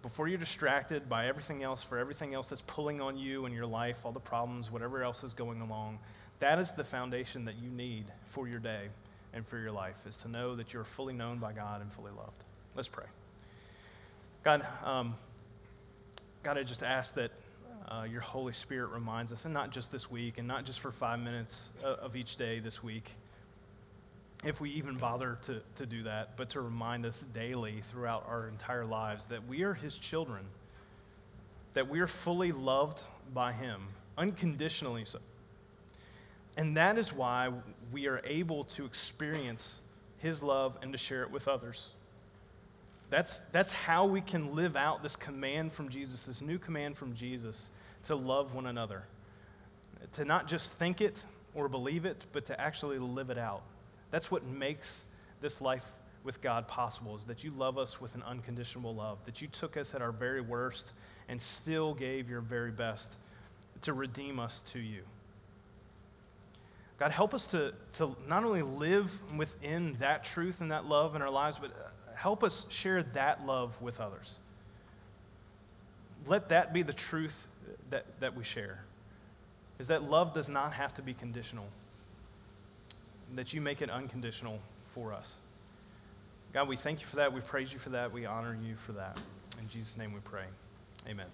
Before 0.01 0.27
you're 0.27 0.39
distracted 0.39 1.07
by 1.07 1.27
everything 1.27 1.61
else, 1.63 1.83
for 1.83 1.97
everything 1.97 2.33
else 2.33 2.49
that's 2.49 2.61
pulling 2.61 3.01
on 3.01 3.17
you 3.17 3.45
and 3.45 3.53
your 3.53 3.67
life, 3.67 4.05
all 4.05 4.11
the 4.11 4.19
problems, 4.19 4.71
whatever 4.71 5.03
else 5.03 5.23
is 5.23 5.33
going 5.33 5.61
along, 5.61 5.99
that 6.39 6.57
is 6.57 6.71
the 6.71 6.83
foundation 6.83 7.45
that 7.45 7.55
you 7.61 7.69
need 7.69 8.05
for 8.25 8.47
your 8.47 8.59
day 8.59 8.87
and 9.33 9.45
for 9.45 9.59
your 9.59 9.71
life, 9.71 10.07
is 10.07 10.17
to 10.17 10.27
know 10.27 10.55
that 10.55 10.73
you're 10.73 10.83
fully 10.83 11.13
known 11.13 11.37
by 11.37 11.53
God 11.53 11.81
and 11.81 11.93
fully 11.93 12.11
loved. 12.11 12.43
Let's 12.75 12.87
pray. 12.87 13.05
God, 14.43 14.65
um, 14.83 15.13
God, 16.41 16.57
I 16.57 16.63
just 16.63 16.81
ask 16.81 17.13
that 17.13 17.29
uh, 17.87 18.07
your 18.09 18.21
Holy 18.21 18.53
Spirit 18.53 18.89
reminds 18.89 19.31
us, 19.31 19.45
and 19.45 19.53
not 19.53 19.69
just 19.69 19.91
this 19.91 20.09
week, 20.09 20.39
and 20.39 20.47
not 20.47 20.65
just 20.65 20.79
for 20.79 20.91
five 20.91 21.19
minutes 21.19 21.71
uh, 21.83 21.89
of 22.01 22.15
each 22.15 22.37
day 22.37 22.57
this 22.57 22.81
week, 22.81 23.13
if 24.43 24.59
we 24.59 24.71
even 24.71 24.97
bother 24.97 25.37
to, 25.43 25.61
to 25.75 25.85
do 25.85 26.03
that, 26.03 26.37
but 26.37 26.49
to 26.49 26.61
remind 26.61 27.05
us 27.05 27.21
daily 27.21 27.81
throughout 27.83 28.25
our 28.27 28.47
entire 28.47 28.83
lives 28.83 29.27
that 29.27 29.47
we 29.47 29.61
are 29.61 29.75
His 29.75 29.99
children, 29.99 30.43
that 31.75 31.87
we 31.87 31.99
are 31.99 32.07
fully 32.07 32.51
loved 32.51 33.03
by 33.35 33.51
Him, 33.51 33.89
unconditionally 34.17 35.05
so. 35.05 35.19
And 36.57 36.77
that 36.77 36.97
is 36.97 37.13
why 37.13 37.49
we 37.91 38.07
are 38.07 38.21
able 38.25 38.63
to 38.63 38.85
experience 38.85 39.81
His 40.17 40.41
love 40.41 40.79
and 40.81 40.91
to 40.93 40.97
share 40.97 41.21
it 41.21 41.29
with 41.29 41.47
others. 41.47 41.91
That's, 43.11 43.39
that's 43.49 43.73
how 43.73 44.05
we 44.05 44.21
can 44.21 44.55
live 44.55 44.77
out 44.77 45.03
this 45.03 45.17
command 45.17 45.73
from 45.73 45.89
Jesus, 45.89 46.25
this 46.25 46.41
new 46.41 46.57
command 46.57 46.97
from 46.97 47.13
Jesus 47.13 47.69
to 48.05 48.15
love 48.15 48.55
one 48.55 48.65
another. 48.65 49.03
To 50.13 50.25
not 50.25 50.47
just 50.47 50.73
think 50.73 51.01
it 51.01 51.23
or 51.53 51.67
believe 51.67 52.05
it, 52.05 52.25
but 52.31 52.45
to 52.45 52.59
actually 52.59 52.97
live 52.97 53.29
it 53.29 53.37
out. 53.37 53.63
That's 54.11 54.31
what 54.31 54.45
makes 54.45 55.05
this 55.41 55.59
life 55.59 55.91
with 56.23 56.41
God 56.41 56.69
possible, 56.69 57.13
is 57.15 57.25
that 57.25 57.43
you 57.43 57.51
love 57.51 57.77
us 57.77 57.99
with 57.99 58.15
an 58.15 58.23
unconditional 58.23 58.95
love, 58.95 59.17
that 59.25 59.41
you 59.41 59.47
took 59.47 59.75
us 59.75 59.93
at 59.93 60.01
our 60.01 60.13
very 60.13 60.41
worst 60.41 60.93
and 61.27 61.41
still 61.41 61.93
gave 61.93 62.29
your 62.29 62.41
very 62.41 62.71
best 62.71 63.15
to 63.81 63.91
redeem 63.91 64.39
us 64.39 64.61
to 64.61 64.79
you. 64.79 65.01
God, 66.97 67.11
help 67.11 67.33
us 67.33 67.47
to, 67.47 67.73
to 67.93 68.15
not 68.27 68.45
only 68.45 68.61
live 68.61 69.17
within 69.35 69.93
that 69.99 70.23
truth 70.23 70.61
and 70.61 70.71
that 70.71 70.85
love 70.85 71.15
in 71.15 71.21
our 71.21 71.31
lives, 71.31 71.57
but 71.57 71.71
help 72.21 72.43
us 72.43 72.67
share 72.69 73.01
that 73.01 73.47
love 73.47 73.81
with 73.81 73.99
others. 73.99 74.39
Let 76.27 76.49
that 76.49 76.71
be 76.71 76.83
the 76.83 76.93
truth 76.93 77.47
that, 77.89 78.05
that 78.19 78.35
we 78.37 78.43
share. 78.43 78.83
Is 79.79 79.87
that 79.87 80.03
love 80.03 80.31
does 80.31 80.47
not 80.47 80.73
have 80.73 80.93
to 80.95 81.01
be 81.01 81.15
conditional. 81.15 81.65
That 83.33 83.53
you 83.53 83.61
make 83.61 83.81
it 83.81 83.89
unconditional 83.89 84.59
for 84.85 85.13
us. 85.13 85.39
God, 86.53 86.67
we 86.67 86.77
thank 86.77 87.01
you 87.01 87.07
for 87.07 87.15
that. 87.15 87.33
We 87.33 87.41
praise 87.41 87.73
you 87.73 87.79
for 87.79 87.89
that. 87.89 88.13
We 88.13 88.27
honor 88.27 88.55
you 88.67 88.75
for 88.75 88.91
that. 88.91 89.19
In 89.59 89.67
Jesus' 89.69 89.97
name 89.97 90.13
we 90.13 90.19
pray. 90.19 90.45
Amen. 91.09 91.25